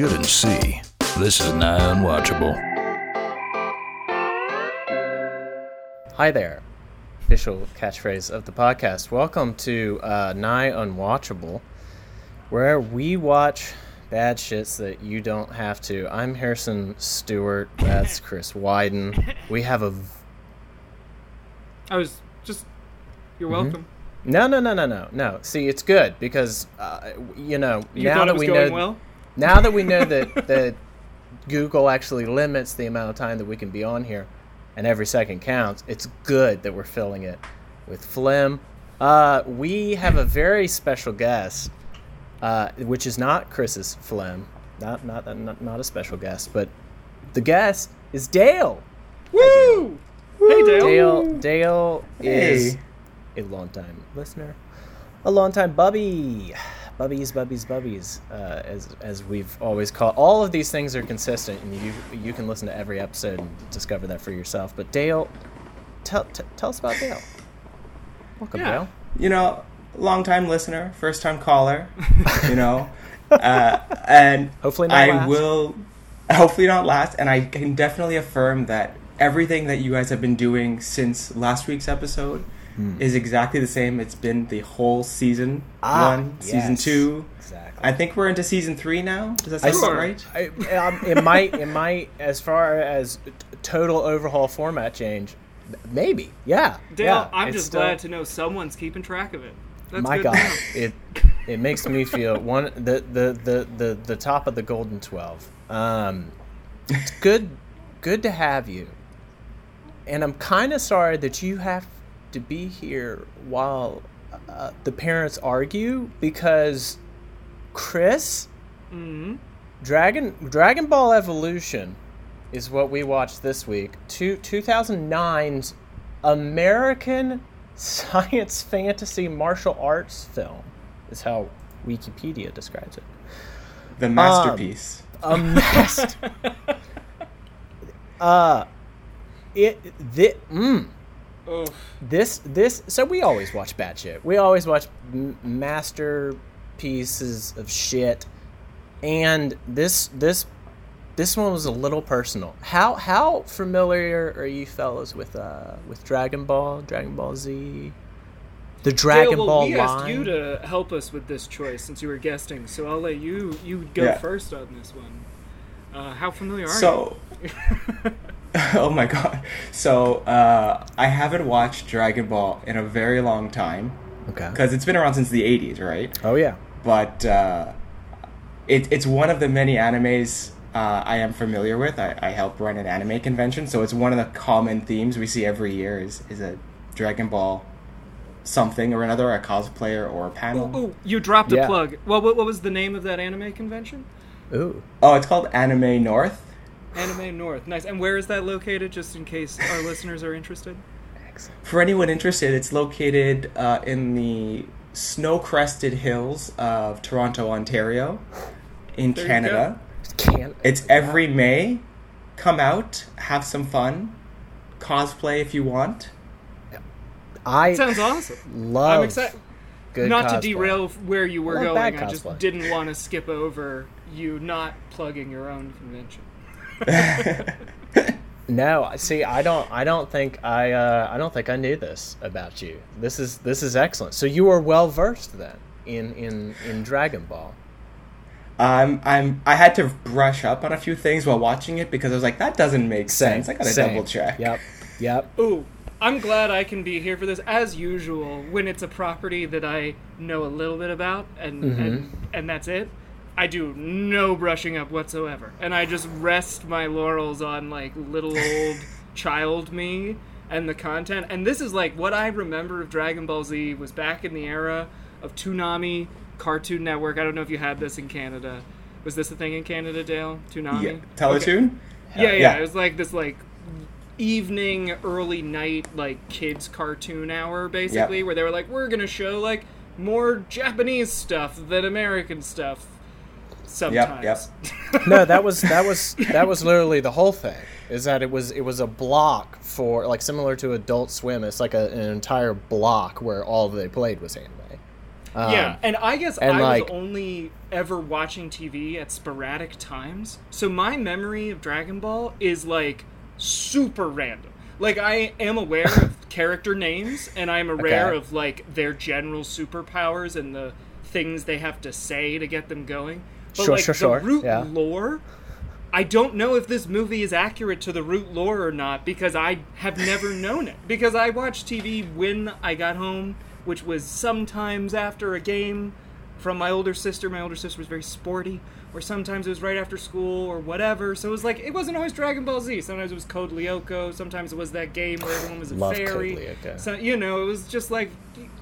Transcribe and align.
shouldn't 0.00 0.24
see. 0.24 0.80
This 1.18 1.40
is 1.42 1.52
Nigh 1.52 1.78
Unwatchable. 1.78 2.56
Hi 6.14 6.30
there, 6.30 6.62
official 7.20 7.68
catchphrase 7.78 8.30
of 8.30 8.46
the 8.46 8.52
podcast. 8.52 9.10
Welcome 9.10 9.54
to 9.56 10.00
uh, 10.02 10.32
Nigh 10.34 10.70
Unwatchable, 10.70 11.60
where 12.48 12.80
we 12.80 13.18
watch 13.18 13.74
bad 14.08 14.38
shits 14.38 14.78
that 14.78 15.02
you 15.02 15.20
don't 15.20 15.52
have 15.52 15.82
to. 15.82 16.08
I'm 16.10 16.34
Harrison 16.34 16.94
Stewart. 16.96 17.68
That's 17.76 18.20
Chris 18.20 18.54
Wyden. 18.54 19.34
We 19.50 19.60
have 19.64 19.82
a. 19.82 19.90
v- 19.90 20.08
I 21.90 21.98
was 21.98 22.22
just. 22.42 22.64
You're 23.38 23.50
Mm-hmm. 23.50 23.64
welcome. 23.64 23.86
No, 24.24 24.46
no, 24.46 24.60
no, 24.60 24.72
no, 24.72 24.86
no, 24.86 25.08
no. 25.12 25.40
See, 25.42 25.68
it's 25.68 25.82
good 25.82 26.14
because 26.18 26.68
uh, 26.78 27.10
you 27.36 27.58
know 27.58 27.82
You 27.92 28.04
now 28.04 28.14
thought 28.14 28.24
that 28.24 28.30
it 28.30 28.32
was 28.32 28.40
we 28.40 28.46
going 28.46 28.68
know 28.70 28.74
well. 28.74 28.96
Now 29.36 29.60
that 29.60 29.72
we 29.72 29.82
know 29.82 30.04
that 30.04 30.34
that 30.46 30.74
Google 31.48 31.88
actually 31.88 32.26
limits 32.26 32.74
the 32.74 32.86
amount 32.86 33.10
of 33.10 33.16
time 33.16 33.38
that 33.38 33.44
we 33.44 33.56
can 33.56 33.70
be 33.70 33.84
on 33.84 34.04
here, 34.04 34.26
and 34.76 34.86
every 34.86 35.06
second 35.06 35.40
counts. 35.40 35.84
It's 35.86 36.06
good 36.24 36.62
that 36.62 36.74
we're 36.74 36.84
filling 36.84 37.22
it 37.24 37.38
with 37.86 38.04
phlegm. 38.04 38.60
Uh, 39.00 39.42
we 39.46 39.94
have 39.94 40.16
a 40.16 40.24
very 40.24 40.68
special 40.68 41.12
guest, 41.12 41.70
uh, 42.42 42.68
which 42.78 43.06
is 43.06 43.16
not 43.18 43.48
Chris's 43.50 43.94
phlegm, 44.02 44.46
not, 44.80 45.04
not 45.04 45.26
not 45.38 45.60
not 45.62 45.80
a 45.80 45.84
special 45.84 46.16
guest, 46.16 46.52
but 46.52 46.68
the 47.32 47.40
guest 47.40 47.90
is 48.12 48.28
Dale. 48.28 48.82
Woo! 49.32 49.98
Hey 50.38 50.62
Dale. 50.64 50.80
Dale 50.80 51.38
Dale 51.38 52.04
is 52.20 52.74
Hey. 52.74 52.80
a 53.38 53.42
longtime 53.42 54.04
listener, 54.16 54.54
a 55.24 55.30
longtime 55.30 55.72
bubby, 55.72 56.52
bubbies, 57.00 57.32
bubbies, 57.32 57.64
bubbies, 57.66 58.20
uh, 58.30 58.62
as 58.66 58.88
as 59.00 59.24
we've 59.24 59.56
always 59.62 59.90
called. 59.90 60.14
All 60.16 60.44
of 60.44 60.52
these 60.52 60.70
things 60.70 60.94
are 60.94 61.02
consistent, 61.02 61.60
and 61.62 61.74
you 61.74 61.92
you 62.12 62.32
can 62.34 62.46
listen 62.46 62.68
to 62.68 62.76
every 62.76 63.00
episode 63.00 63.38
and 63.40 63.48
discover 63.70 64.06
that 64.08 64.20
for 64.20 64.32
yourself. 64.32 64.74
But 64.76 64.92
Dale, 64.92 65.28
tell 66.04 66.24
t- 66.24 66.44
tell 66.56 66.68
us 66.68 66.78
about 66.78 66.98
Dale. 67.00 67.18
Welcome, 68.38 68.60
Yeah. 68.60 68.70
Dale. 68.72 68.88
you 69.18 69.28
know, 69.30 69.64
long 69.96 70.22
time 70.24 70.46
listener, 70.48 70.92
first 70.98 71.22
time 71.22 71.38
caller, 71.38 71.88
you 72.48 72.54
know, 72.54 72.88
uh, 73.30 73.78
and 74.06 74.50
Hopefully 74.62 74.88
not 74.88 74.96
I 74.98 75.06
last. 75.08 75.28
will, 75.28 75.74
hopefully 76.30 76.66
not 76.66 76.84
last, 76.86 77.16
and 77.18 77.30
I 77.30 77.40
can 77.46 77.74
definitely 77.74 78.16
affirm 78.16 78.66
that 78.66 78.94
everything 79.18 79.66
that 79.66 79.76
you 79.78 79.92
guys 79.92 80.08
have 80.10 80.20
been 80.20 80.36
doing 80.36 80.80
since 80.80 81.34
last 81.36 81.66
week's 81.66 81.88
episode 81.88 82.44
Hmm. 82.76 83.00
is 83.00 83.14
exactly 83.14 83.58
the 83.60 83.66
same. 83.66 83.98
It's 84.00 84.14
been 84.14 84.46
the 84.46 84.60
whole 84.60 85.02
season 85.02 85.62
Ah, 85.82 86.16
one, 86.16 86.40
season 86.40 86.76
two. 86.76 87.24
Exactly. 87.38 87.80
I 87.82 87.92
think 87.92 88.16
we're 88.16 88.28
into 88.28 88.42
season 88.42 88.76
three 88.76 89.02
now. 89.02 89.34
Does 89.42 89.60
that 89.62 89.64
I 89.64 89.70
sound 89.72 89.84
Sure. 89.84 89.96
right? 89.96 90.26
I, 90.34 90.76
um, 90.76 91.00
it 91.06 91.22
might, 91.24 91.54
it 91.54 91.66
might, 91.66 92.10
as 92.18 92.40
far 92.40 92.78
as 92.80 93.16
t- 93.24 93.32
total 93.62 93.98
overhaul 93.98 94.46
format 94.48 94.94
change, 94.94 95.34
maybe, 95.90 96.30
yeah. 96.46 96.76
Dale, 96.94 97.06
yeah, 97.06 97.28
I'm 97.32 97.52
just 97.52 97.66
still- 97.66 97.80
glad 97.80 97.98
to 98.00 98.08
know 98.08 98.22
someone's 98.24 98.76
keeping 98.76 99.02
track 99.02 99.34
of 99.34 99.44
it. 99.44 99.54
That's 99.90 100.02
my 100.04 100.18
good 100.18 100.24
God, 100.24 100.36
to 100.74 100.78
it 100.78 100.92
it 101.48 101.58
makes 101.58 101.84
me 101.88 102.04
feel 102.04 102.38
one 102.38 102.66
the 102.76 103.02
the 103.12 103.36
the 103.44 103.66
the, 103.76 103.94
the 104.06 104.14
top 104.14 104.46
of 104.46 104.54
the 104.54 104.62
golden 104.62 105.00
twelve. 105.00 105.48
Um, 105.68 106.30
it's 106.88 107.10
good 107.20 107.50
good 108.00 108.22
to 108.22 108.30
have 108.30 108.68
you, 108.68 108.86
and 110.06 110.22
I'm 110.22 110.34
kind 110.34 110.72
of 110.72 110.80
sorry 110.80 111.16
that 111.16 111.42
you 111.42 111.56
have 111.56 111.86
to 112.32 112.40
be 112.40 112.66
here 112.68 113.26
while 113.46 114.02
uh, 114.48 114.70
the 114.84 114.92
parents 114.92 115.38
argue 115.38 116.10
because 116.20 116.98
Chris 117.72 118.48
Mhm. 118.92 119.38
Dragon 119.82 120.34
Dragon 120.50 120.86
Ball 120.86 121.12
Evolution 121.12 121.94
is 122.52 122.68
what 122.70 122.90
we 122.90 123.02
watched 123.04 123.42
this 123.42 123.66
week. 123.66 123.92
Two, 124.08 124.36
2009's 124.38 125.74
American 126.24 127.40
science 127.76 128.62
fantasy 128.62 129.28
martial 129.28 129.76
arts 129.80 130.24
film 130.24 130.62
is 131.10 131.22
how 131.22 131.48
Wikipedia 131.86 132.52
describes 132.52 132.96
it. 132.96 133.04
The 134.00 134.08
masterpiece. 134.08 135.02
A 135.22 135.36
mast. 135.38 136.16
uh, 138.20 138.64
it 139.54 139.80
thi- 140.12 140.34
mm, 140.52 140.88
Oh, 141.50 141.66
this 142.00 142.38
this 142.44 142.84
so 142.86 143.04
we 143.04 143.22
always 143.22 143.52
watch 143.52 143.76
bad 143.76 143.98
shit. 143.98 144.24
We 144.24 144.36
always 144.36 144.68
watch 144.68 144.86
m- 145.12 145.36
masterpieces 145.42 147.54
of 147.56 147.68
shit, 147.70 148.26
and 149.02 149.56
this 149.66 150.08
this 150.14 150.46
this 151.16 151.36
one 151.36 151.52
was 151.52 151.66
a 151.66 151.70
little 151.72 152.02
personal. 152.02 152.54
How 152.62 152.94
how 152.94 153.40
familiar 153.42 154.32
are 154.36 154.46
you 154.46 154.66
fellas 154.66 155.14
with 155.14 155.34
uh 155.36 155.74
with 155.88 156.04
Dragon 156.04 156.44
Ball, 156.44 156.82
Dragon 156.82 157.16
Ball 157.16 157.34
Z, 157.36 157.92
the 158.84 158.92
Dragon 158.92 159.36
Dale, 159.36 159.38
well, 159.38 159.46
Ball 159.46 159.68
we 159.68 159.76
line? 159.76 159.88
asked 159.88 160.08
you 160.08 160.24
to 160.24 160.60
help 160.64 160.92
us 160.92 161.12
with 161.12 161.26
this 161.26 161.46
choice 161.46 161.82
since 161.82 162.00
you 162.00 162.08
were 162.08 162.16
guesting, 162.18 162.66
so 162.66 162.86
I'll 162.86 163.00
let 163.00 163.18
you 163.18 163.58
you 163.64 163.88
go 163.94 164.04
Yeah. 164.04 164.18
first 164.18 164.54
on 164.54 164.68
this 164.78 164.94
one. 164.94 165.24
Uh, 165.92 166.14
how 166.14 166.30
familiar 166.30 166.66
are 166.66 166.72
you? 166.74 166.78
So, 166.78 167.16
oh 168.74 168.90
my 168.90 169.06
god. 169.06 169.42
So, 169.70 170.16
uh, 170.20 170.86
I 170.98 171.06
haven't 171.06 171.46
watched 171.46 171.86
Dragon 171.86 172.26
Ball 172.26 172.60
in 172.66 172.76
a 172.76 172.82
very 172.82 173.20
long 173.20 173.50
time 173.50 173.92
okay. 174.30 174.48
because 174.50 174.72
it's 174.72 174.84
been 174.84 174.96
around 174.96 175.14
since 175.14 175.28
the 175.28 175.42
80s, 175.42 175.80
right? 175.80 176.18
Oh 176.24 176.34
yeah. 176.34 176.56
But 176.82 177.24
uh, 177.24 177.72
it, 178.66 178.90
it's 178.92 179.06
one 179.06 179.30
of 179.30 179.40
the 179.40 179.48
many 179.48 179.76
animes 179.76 180.50
uh, 180.74 181.02
I 181.04 181.18
am 181.18 181.32
familiar 181.32 181.78
with. 181.78 181.98
I, 181.98 182.18
I 182.20 182.30
help 182.30 182.58
run 182.58 182.76
an 182.76 182.86
anime 182.86 183.20
convention, 183.20 183.66
so 183.66 183.82
it's 183.82 183.94
one 183.94 184.12
of 184.12 184.18
the 184.18 184.38
common 184.38 184.80
themes 184.80 185.18
we 185.18 185.26
see 185.26 185.44
every 185.44 185.74
year 185.74 186.00
is, 186.00 186.22
is 186.28 186.40
a 186.40 186.58
Dragon 186.94 187.28
Ball 187.28 187.64
something 188.42 188.94
or 188.94 189.02
another, 189.02 189.32
a 189.32 189.40
cosplayer 189.40 190.10
or 190.10 190.26
a 190.26 190.30
panel. 190.30 190.70
you? 190.72 190.86
Oh, 190.86 190.94
you 191.04 191.20
dropped 191.20 191.52
a 191.52 191.56
Yeah. 191.56 191.66
plug. 191.66 191.96
Well, 192.06 192.20
what, 192.20 192.36
what 192.36 192.46
was 192.46 192.60
the 192.60 192.70
name 192.70 192.94
of 192.94 193.02
that 193.02 193.20
anime 193.20 193.52
convention? 193.52 194.04
Ooh. 194.52 194.82
Oh, 195.02 195.14
it's 195.14 195.26
called 195.26 195.48
Anime 195.52 196.02
North. 196.02 196.42
Anime 196.94 197.36
North. 197.36 197.66
Nice. 197.66 197.84
And 197.84 198.00
where 198.00 198.16
is 198.16 198.26
that 198.28 198.44
located, 198.44 198.92
just 198.92 199.16
in 199.16 199.24
case 199.24 199.58
our 199.70 199.82
listeners 199.82 200.22
are 200.22 200.34
interested? 200.34 200.76
Excellent. 201.26 201.66
For 201.66 201.80
anyone 201.80 202.10
interested, 202.10 202.52
it's 202.52 202.72
located 202.72 203.50
uh, 203.56 203.80
in 203.86 204.14
the 204.14 204.66
snow-crested 204.92 205.94
hills 205.94 206.52
of 206.58 207.00
Toronto, 207.02 207.50
Ontario, 207.50 208.20
in 208.96 209.12
There 209.12 209.24
you 209.24 209.28
Canada. 209.28 209.80
Can't. 210.16 210.56
It's 210.64 210.84
every 210.88 211.26
May. 211.26 211.80
Come 212.36 212.58
out, 212.58 213.04
have 213.16 213.44
some 213.44 213.64
fun, 213.64 214.14
cosplay 214.78 215.40
if 215.40 215.52
you 215.52 215.62
want. 215.62 216.08
I 217.44 217.74
Sounds 217.74 217.98
awesome. 217.98 218.72
love. 218.72 219.00
I'm 219.00 219.04
excited. 219.04 219.38
Good 219.92 220.08
not 220.08 220.24
cosplay. 220.24 220.40
to 220.40 220.48
derail 220.48 220.88
where 220.88 221.26
you 221.26 221.42
were 221.42 221.56
love 221.56 221.74
going, 221.74 221.98
I 221.98 222.10
just 222.10 222.38
didn't 222.38 222.70
want 222.70 222.88
to 222.88 222.94
skip 222.94 223.28
over 223.28 223.86
you 224.14 224.38
not 224.38 224.74
plugging 224.88 225.30
your 225.30 225.50
own 225.50 225.72
convention. 225.72 226.22
No, 228.48 228.90
see, 228.96 229.22
I 229.22 229.42
don't. 229.42 229.70
I 229.70 229.84
don't 229.84 230.10
think 230.10 230.42
I. 230.42 230.72
Uh, 230.72 231.08
I 231.08 231.18
don't 231.18 231.32
think 231.32 231.48
I 231.48 231.54
knew 231.54 231.76
this 231.76 232.16
about 232.20 232.60
you. 232.60 232.82
This 233.00 233.20
is 233.20 233.38
this 233.38 233.62
is 233.62 233.76
excellent. 233.76 234.12
So 234.14 234.26
you 234.26 234.48
are 234.48 234.60
well 234.60 234.88
versed 234.88 235.38
then 235.38 235.56
in 235.86 236.12
in 236.14 236.56
in 236.68 236.82
Dragon 236.82 237.26
Ball. 237.26 237.54
Um, 238.58 239.00
I'm. 239.04 239.40
I 239.46 239.54
had 239.54 239.76
to 239.76 239.86
brush 240.02 240.44
up 240.44 240.64
on 240.64 240.72
a 240.72 240.76
few 240.76 240.96
things 240.96 241.26
while 241.26 241.38
watching 241.38 241.78
it 241.78 241.92
because 241.92 242.10
I 242.10 242.16
was 242.16 242.24
like, 242.24 242.38
that 242.38 242.56
doesn't 242.56 242.88
make 242.88 243.10
sense. 243.10 243.48
I 243.48 243.52
gotta 243.52 243.66
Same. 243.70 243.90
double 243.94 244.04
check. 244.04 244.40
Yep. 244.40 244.58
Yep. 244.98 245.30
Ooh, 245.38 245.64
I'm 246.00 246.18
glad 246.18 246.50
I 246.50 246.64
can 246.64 246.82
be 246.82 246.98
here 246.98 247.16
for 247.16 247.26
this. 247.26 247.38
As 247.46 247.76
usual, 247.76 248.42
when 248.50 248.66
it's 248.66 248.82
a 248.82 248.88
property 248.88 249.46
that 249.46 249.64
I 249.64 249.94
know 250.18 250.42
a 250.42 250.50
little 250.50 250.76
bit 250.76 250.90
about, 250.90 251.26
and 251.38 251.62
Mm-hmm. 251.62 251.80
and, 251.82 252.26
and 252.34 252.50
that's 252.50 252.66
it. 252.66 252.88
I 253.40 253.46
do 253.46 253.72
no 253.74 254.36
brushing 254.36 254.76
up 254.76 254.90
whatsoever, 254.90 255.54
and 255.60 255.74
I 255.74 255.86
just 255.86 256.06
rest 256.18 256.66
my 256.68 256.84
laurels 256.84 257.40
on 257.40 257.70
like 257.70 257.92
little 257.96 258.36
old 258.36 258.76
child 259.14 259.72
me 259.72 260.16
and 260.50 260.68
the 260.68 260.74
content. 260.74 261.26
And 261.30 261.46
this 261.46 261.62
is 261.62 261.72
like 261.72 261.96
what 261.96 262.12
I 262.12 262.26
remember 262.26 262.82
of 262.82 262.90
Dragon 262.90 263.24
Ball 263.24 263.42
Z 263.42 263.74
was 263.76 263.92
back 263.92 264.26
in 264.26 264.34
the 264.34 264.44
era 264.44 264.88
of 265.22 265.34
Toonami, 265.36 266.06
Cartoon 266.36 266.84
Network. 266.84 267.16
I 267.18 267.24
don't 267.24 267.34
know 267.34 267.40
if 267.40 267.48
you 267.48 267.56
had 267.56 267.80
this 267.80 267.96
in 267.96 268.08
Canada. 268.08 268.60
Was 269.04 269.14
this 269.14 269.30
a 269.30 269.36
thing 269.36 269.54
in 269.54 269.64
Canada, 269.64 270.04
Dale? 270.04 270.38
Toonami. 270.52 270.82
Yeah. 270.82 270.96
Teletoon. 271.16 271.76
Yeah, 272.14 272.22
yeah, 272.24 272.32
Yeah. 272.32 272.56
It 272.58 272.60
was 272.60 272.74
like 272.74 272.98
this 272.98 273.14
like 273.14 273.38
evening, 274.18 274.90
early 275.02 275.40
night, 275.40 275.88
like 275.96 276.28
kids 276.28 276.68
cartoon 276.68 277.30
hour, 277.30 277.68
basically, 277.70 278.18
Yep. 278.18 278.26
where 278.26 278.34
they 278.34 278.42
were 278.42 278.50
like, 278.50 278.68
we're 278.68 278.88
gonna 278.88 279.06
show 279.06 279.40
like 279.40 279.64
more 279.96 280.44
Japanese 280.50 281.10
stuff 281.10 281.58
than 281.70 281.86
American 281.86 282.42
stuff. 282.42 282.86
Sometimes. 283.70 284.24
yep. 284.24 284.40
No, 285.06 285.24
that 285.24 285.44
was 285.44 285.60
that 285.62 285.84
was 285.86 286.14
that 286.32 286.46
was 286.48 286.64
literally 286.64 287.00
the 287.00 287.12
whole 287.12 287.32
thing. 287.32 287.56
Is 287.88 288.04
that 288.04 288.22
it 288.22 288.30
was 288.30 288.50
it 288.50 288.60
was 288.62 288.80
a 288.80 288.86
block 288.86 289.60
for 289.62 290.06
like 290.06 290.22
similar 290.22 290.56
to 290.56 290.72
Adult 290.74 291.10
Swim. 291.10 291.44
It's 291.44 291.60
like 291.60 291.74
a, 291.74 291.88
an 291.90 292.00
entire 292.10 292.54
block 292.54 293.22
where 293.22 293.44
all 293.44 293.68
they 293.68 293.88
played 293.88 294.20
was 294.20 294.36
anime. 294.36 294.50
Um, 295.32 295.52
yeah, 295.52 295.76
and 295.84 295.96
I 295.96 296.16
guess 296.16 296.38
and, 296.38 296.56
I 296.56 296.60
like- 296.60 296.82
was 296.84 296.92
only 296.92 297.52
ever 297.70 298.00
watching 298.00 298.50
TV 298.50 298.96
at 299.00 299.12
sporadic 299.12 299.76
times. 299.78 300.40
So 300.50 300.68
my 300.68 300.96
memory 300.96 301.50
of 301.50 301.60
Dragon 301.60 302.00
Ball 302.00 302.34
is 302.40 302.64
like 302.64 303.04
super 303.38 304.08
random. 304.08 304.52
Like 304.80 304.98
I 304.98 305.32
am 305.38 305.56
aware 305.56 305.86
of 305.86 306.16
character 306.28 306.74
names 306.74 307.30
and 307.36 307.48
I'm 307.50 307.70
aware 307.70 308.08
Okay. 308.08 308.16
of 308.16 308.32
like 308.32 308.74
their 308.74 308.92
general 308.92 309.42
superpowers 309.42 310.34
and 310.34 310.54
the 310.54 310.72
things 311.04 311.44
they 311.44 311.58
have 311.58 311.80
to 311.82 311.92
say 311.92 312.38
to 312.38 312.46
get 312.48 312.68
them 312.68 312.84
going. 312.86 313.22
But 313.56 313.64
Sure, 313.64 313.74
like 313.76 313.84
sure, 313.84 313.92
the 313.92 313.98
sure, 313.98 314.20
root 314.20 314.44
yeah. 314.44 314.64
lore 314.68 315.20
I 315.92 316.04
don't 316.04 316.36
know 316.36 316.54
if 316.54 316.68
this 316.68 316.86
movie 316.86 317.22
is 317.22 317.32
accurate 317.32 317.80
to 317.82 317.92
the 317.92 318.02
root 318.02 318.32
lore 318.32 318.64
or 318.64 318.70
not 318.70 319.04
because 319.04 319.34
I 319.34 319.58
have 319.76 319.98
never 319.98 320.30
known 320.34 320.68
it. 320.68 320.76
Because 320.86 321.14
I 321.14 321.30
watched 321.30 321.66
TV 321.66 322.12
when 322.14 322.52
I 322.62 322.74
got 322.76 322.96
home, 322.96 323.34
which 323.64 323.82
was 323.82 324.04
sometimes 324.04 324.94
after 324.94 325.34
a 325.34 325.40
game 325.40 325.92
from 326.38 326.58
my 326.58 326.70
older 326.70 326.94
sister. 326.94 327.28
My 327.28 327.40
older 327.40 327.56
sister 327.56 327.78
was 327.78 327.88
very 327.88 328.04
sporty, 328.04 328.60
or 328.92 329.00
sometimes 329.00 329.46
it 329.46 329.50
was 329.50 329.62
right 329.62 329.76
after 329.76 329.96
school 329.96 330.46
or 330.48 330.58
whatever. 330.58 331.14
So 331.14 331.28
it 331.28 331.30
was 331.30 331.44
like 331.44 331.60
it 331.60 331.72
wasn't 331.72 331.96
always 331.96 332.12
Dragon 332.12 332.44
Ball 332.44 332.60
Z. 332.60 332.80
Sometimes 332.80 333.12
it 333.12 333.14
was 333.14 333.24
Code 333.24 333.50
Lyoko. 333.52 334.12
Sometimes 334.12 334.52
it 334.52 334.56
was 334.56 334.72
that 334.72 334.92
game 334.92 335.20
where 335.20 335.32
everyone 335.34 335.60
was 335.60 335.70
a 335.70 335.74
Love 335.76 335.96
Code 335.96 336.06
fairy. 336.08 336.36
Lyoko. 336.36 336.80
So 336.80 336.94
you 336.94 337.16
know, 337.16 337.42
it 337.42 337.44
was 337.44 337.68
just 337.68 337.90
like 337.90 338.10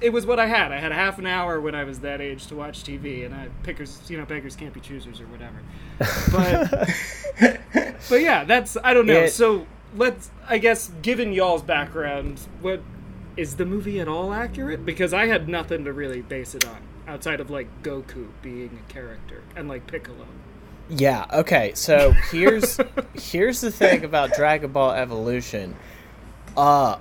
it 0.01 0.11
was 0.11 0.25
what 0.25 0.39
I 0.39 0.45
had. 0.47 0.71
I 0.71 0.77
had 0.77 0.91
a 0.91 0.95
half 0.95 1.17
an 1.19 1.25
hour 1.25 1.59
when 1.59 1.73
I 1.75 1.83
was 1.83 1.99
that 1.99 2.21
age 2.21 2.47
to 2.47 2.55
watch 2.55 2.83
TV, 2.83 3.25
and 3.25 3.33
I 3.33 3.49
pickers, 3.63 3.99
you 4.09 4.17
know, 4.17 4.25
beggars 4.25 4.55
can't 4.55 4.73
be 4.73 4.79
choosers 4.79 5.19
or 5.19 5.25
whatever. 5.27 5.57
But 6.31 6.89
but 8.09 8.21
yeah, 8.21 8.43
that's 8.43 8.77
I 8.83 8.93
don't 8.93 9.05
know. 9.07 9.21
It- 9.23 9.31
so 9.31 9.65
let's 9.95 10.29
I 10.47 10.57
guess 10.59 10.91
given 11.01 11.33
y'all's 11.33 11.63
background, 11.63 12.39
what 12.61 12.81
is 13.35 13.55
the 13.55 13.65
movie 13.65 13.99
at 13.99 14.07
all 14.07 14.33
accurate? 14.33 14.85
Because 14.85 15.13
I 15.13 15.25
had 15.27 15.47
nothing 15.49 15.85
to 15.85 15.93
really 15.93 16.21
base 16.21 16.53
it 16.55 16.67
on 16.67 16.77
outside 17.09 17.39
of 17.39 17.49
like 17.49 17.67
Goku 17.83 18.27
being 18.41 18.79
a 18.87 18.91
character 18.93 19.43
and 19.55 19.67
like 19.67 19.87
Piccolo. 19.87 20.25
Yeah. 20.89 21.25
Okay. 21.33 21.73
So 21.75 22.11
here's 22.31 22.79
here's 23.13 23.61
the 23.61 23.71
thing 23.71 24.05
about 24.05 24.33
Dragon 24.33 24.71
Ball 24.71 24.91
Evolution. 24.91 25.75
Uh, 26.55 26.97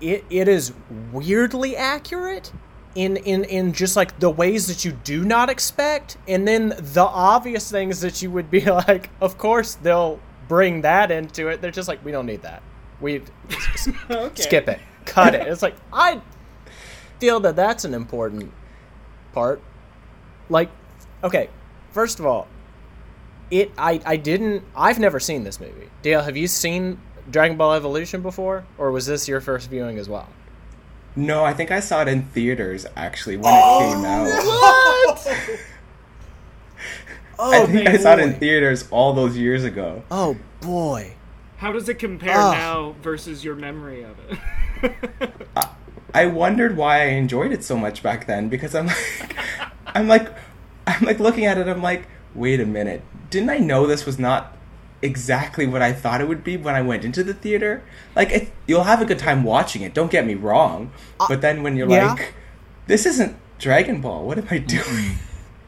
it 0.00 0.24
it 0.30 0.48
is 0.48 0.72
weirdly 1.12 1.76
accurate 1.76 2.52
in 2.94 3.16
in 3.18 3.44
in 3.44 3.72
just 3.72 3.96
like 3.96 4.18
the 4.18 4.30
ways 4.30 4.66
that 4.66 4.84
you 4.84 4.92
do 4.92 5.24
not 5.24 5.48
expect, 5.48 6.16
and 6.26 6.46
then 6.46 6.70
the 6.76 7.04
obvious 7.04 7.70
things 7.70 8.00
that 8.00 8.20
you 8.22 8.30
would 8.30 8.50
be 8.50 8.60
like, 8.64 9.10
of 9.20 9.38
course 9.38 9.76
they'll 9.76 10.20
bring 10.48 10.82
that 10.82 11.10
into 11.10 11.48
it. 11.48 11.60
They're 11.60 11.70
just 11.70 11.88
like, 11.88 12.04
we 12.04 12.10
don't 12.10 12.26
need 12.26 12.42
that. 12.42 12.62
We 13.00 13.22
Okay. 14.10 14.42
skip 14.42 14.68
it, 14.68 14.80
cut 15.04 15.34
it. 15.34 15.46
It's 15.46 15.62
like 15.62 15.76
I 15.92 16.20
feel 17.18 17.40
that 17.40 17.56
that's 17.56 17.84
an 17.84 17.94
important 17.94 18.52
part. 19.32 19.60
Like, 20.48 20.70
okay, 21.22 21.48
first 21.92 22.18
of 22.18 22.26
all, 22.26 22.48
it 23.50 23.72
I 23.76 24.00
I 24.04 24.16
didn't 24.16 24.64
I've 24.76 24.98
never 24.98 25.20
seen 25.20 25.44
this 25.44 25.60
movie. 25.60 25.90
Dale, 26.02 26.22
have 26.22 26.36
you 26.36 26.46
seen 26.46 27.00
Dragon 27.30 27.56
Ball 27.56 27.74
Evolution 27.74 28.22
before, 28.22 28.64
or 28.78 28.90
was 28.90 29.06
this 29.06 29.28
your 29.28 29.40
first 29.40 29.70
viewing 29.70 29.98
as 29.98 30.08
well? 30.08 30.28
No, 31.16 31.44
I 31.44 31.52
think 31.52 31.70
I 31.70 31.80
saw 31.80 32.02
it 32.02 32.08
in 32.08 32.22
theaters 32.22 32.86
actually 32.96 33.36
when 33.36 33.52
it 33.52 33.62
oh, 33.62 33.92
came 33.92 34.04
out. 34.04 34.24
What? 35.26 35.28
oh, 37.38 37.62
I 37.64 37.66
think 37.66 37.88
I 37.88 37.96
saw 37.96 38.12
it 38.12 38.20
in 38.20 38.34
theaters 38.34 38.88
all 38.90 39.12
those 39.12 39.36
years 39.36 39.64
ago. 39.64 40.02
Oh 40.10 40.36
boy. 40.60 41.14
How 41.56 41.72
does 41.72 41.88
it 41.90 41.98
compare 41.98 42.38
Ugh. 42.38 42.54
now 42.54 42.94
versus 43.02 43.44
your 43.44 43.54
memory 43.54 44.02
of 44.02 44.16
it? 44.30 45.32
I 46.14 46.26
wondered 46.26 46.76
why 46.76 47.02
I 47.02 47.06
enjoyed 47.06 47.52
it 47.52 47.64
so 47.64 47.76
much 47.76 48.02
back 48.02 48.26
then 48.26 48.48
because 48.48 48.74
I'm 48.74 48.86
like, 48.86 49.36
I'm 49.86 50.08
like, 50.08 50.32
I'm 50.86 51.04
like 51.04 51.20
looking 51.20 51.44
at 51.46 51.58
it. 51.58 51.68
I'm 51.68 51.82
like, 51.82 52.06
wait 52.34 52.60
a 52.60 52.66
minute, 52.66 53.02
didn't 53.30 53.50
I 53.50 53.58
know 53.58 53.86
this 53.86 54.06
was 54.06 54.18
not 54.18 54.56
exactly 55.02 55.66
what 55.66 55.82
I 55.82 55.92
thought 55.92 56.20
it 56.20 56.28
would 56.28 56.44
be 56.44 56.56
when 56.56 56.74
I 56.74 56.82
went 56.82 57.04
into 57.04 57.24
the 57.24 57.34
theater? 57.34 57.82
Like, 58.14 58.30
it, 58.30 58.52
you'll 58.66 58.84
have 58.84 59.00
a 59.00 59.04
good 59.04 59.18
time 59.18 59.44
watching 59.44 59.82
it. 59.82 59.94
Don't 59.94 60.10
get 60.10 60.26
me 60.26 60.34
wrong, 60.34 60.92
uh, 61.18 61.26
but 61.28 61.40
then 61.40 61.62
when 61.62 61.76
you're 61.76 61.88
yeah. 61.88 62.12
like, 62.12 62.34
this 62.86 63.06
isn't 63.06 63.36
Dragon 63.58 64.00
Ball. 64.00 64.26
What 64.26 64.38
am 64.38 64.48
I 64.50 64.58
doing? 64.58 65.16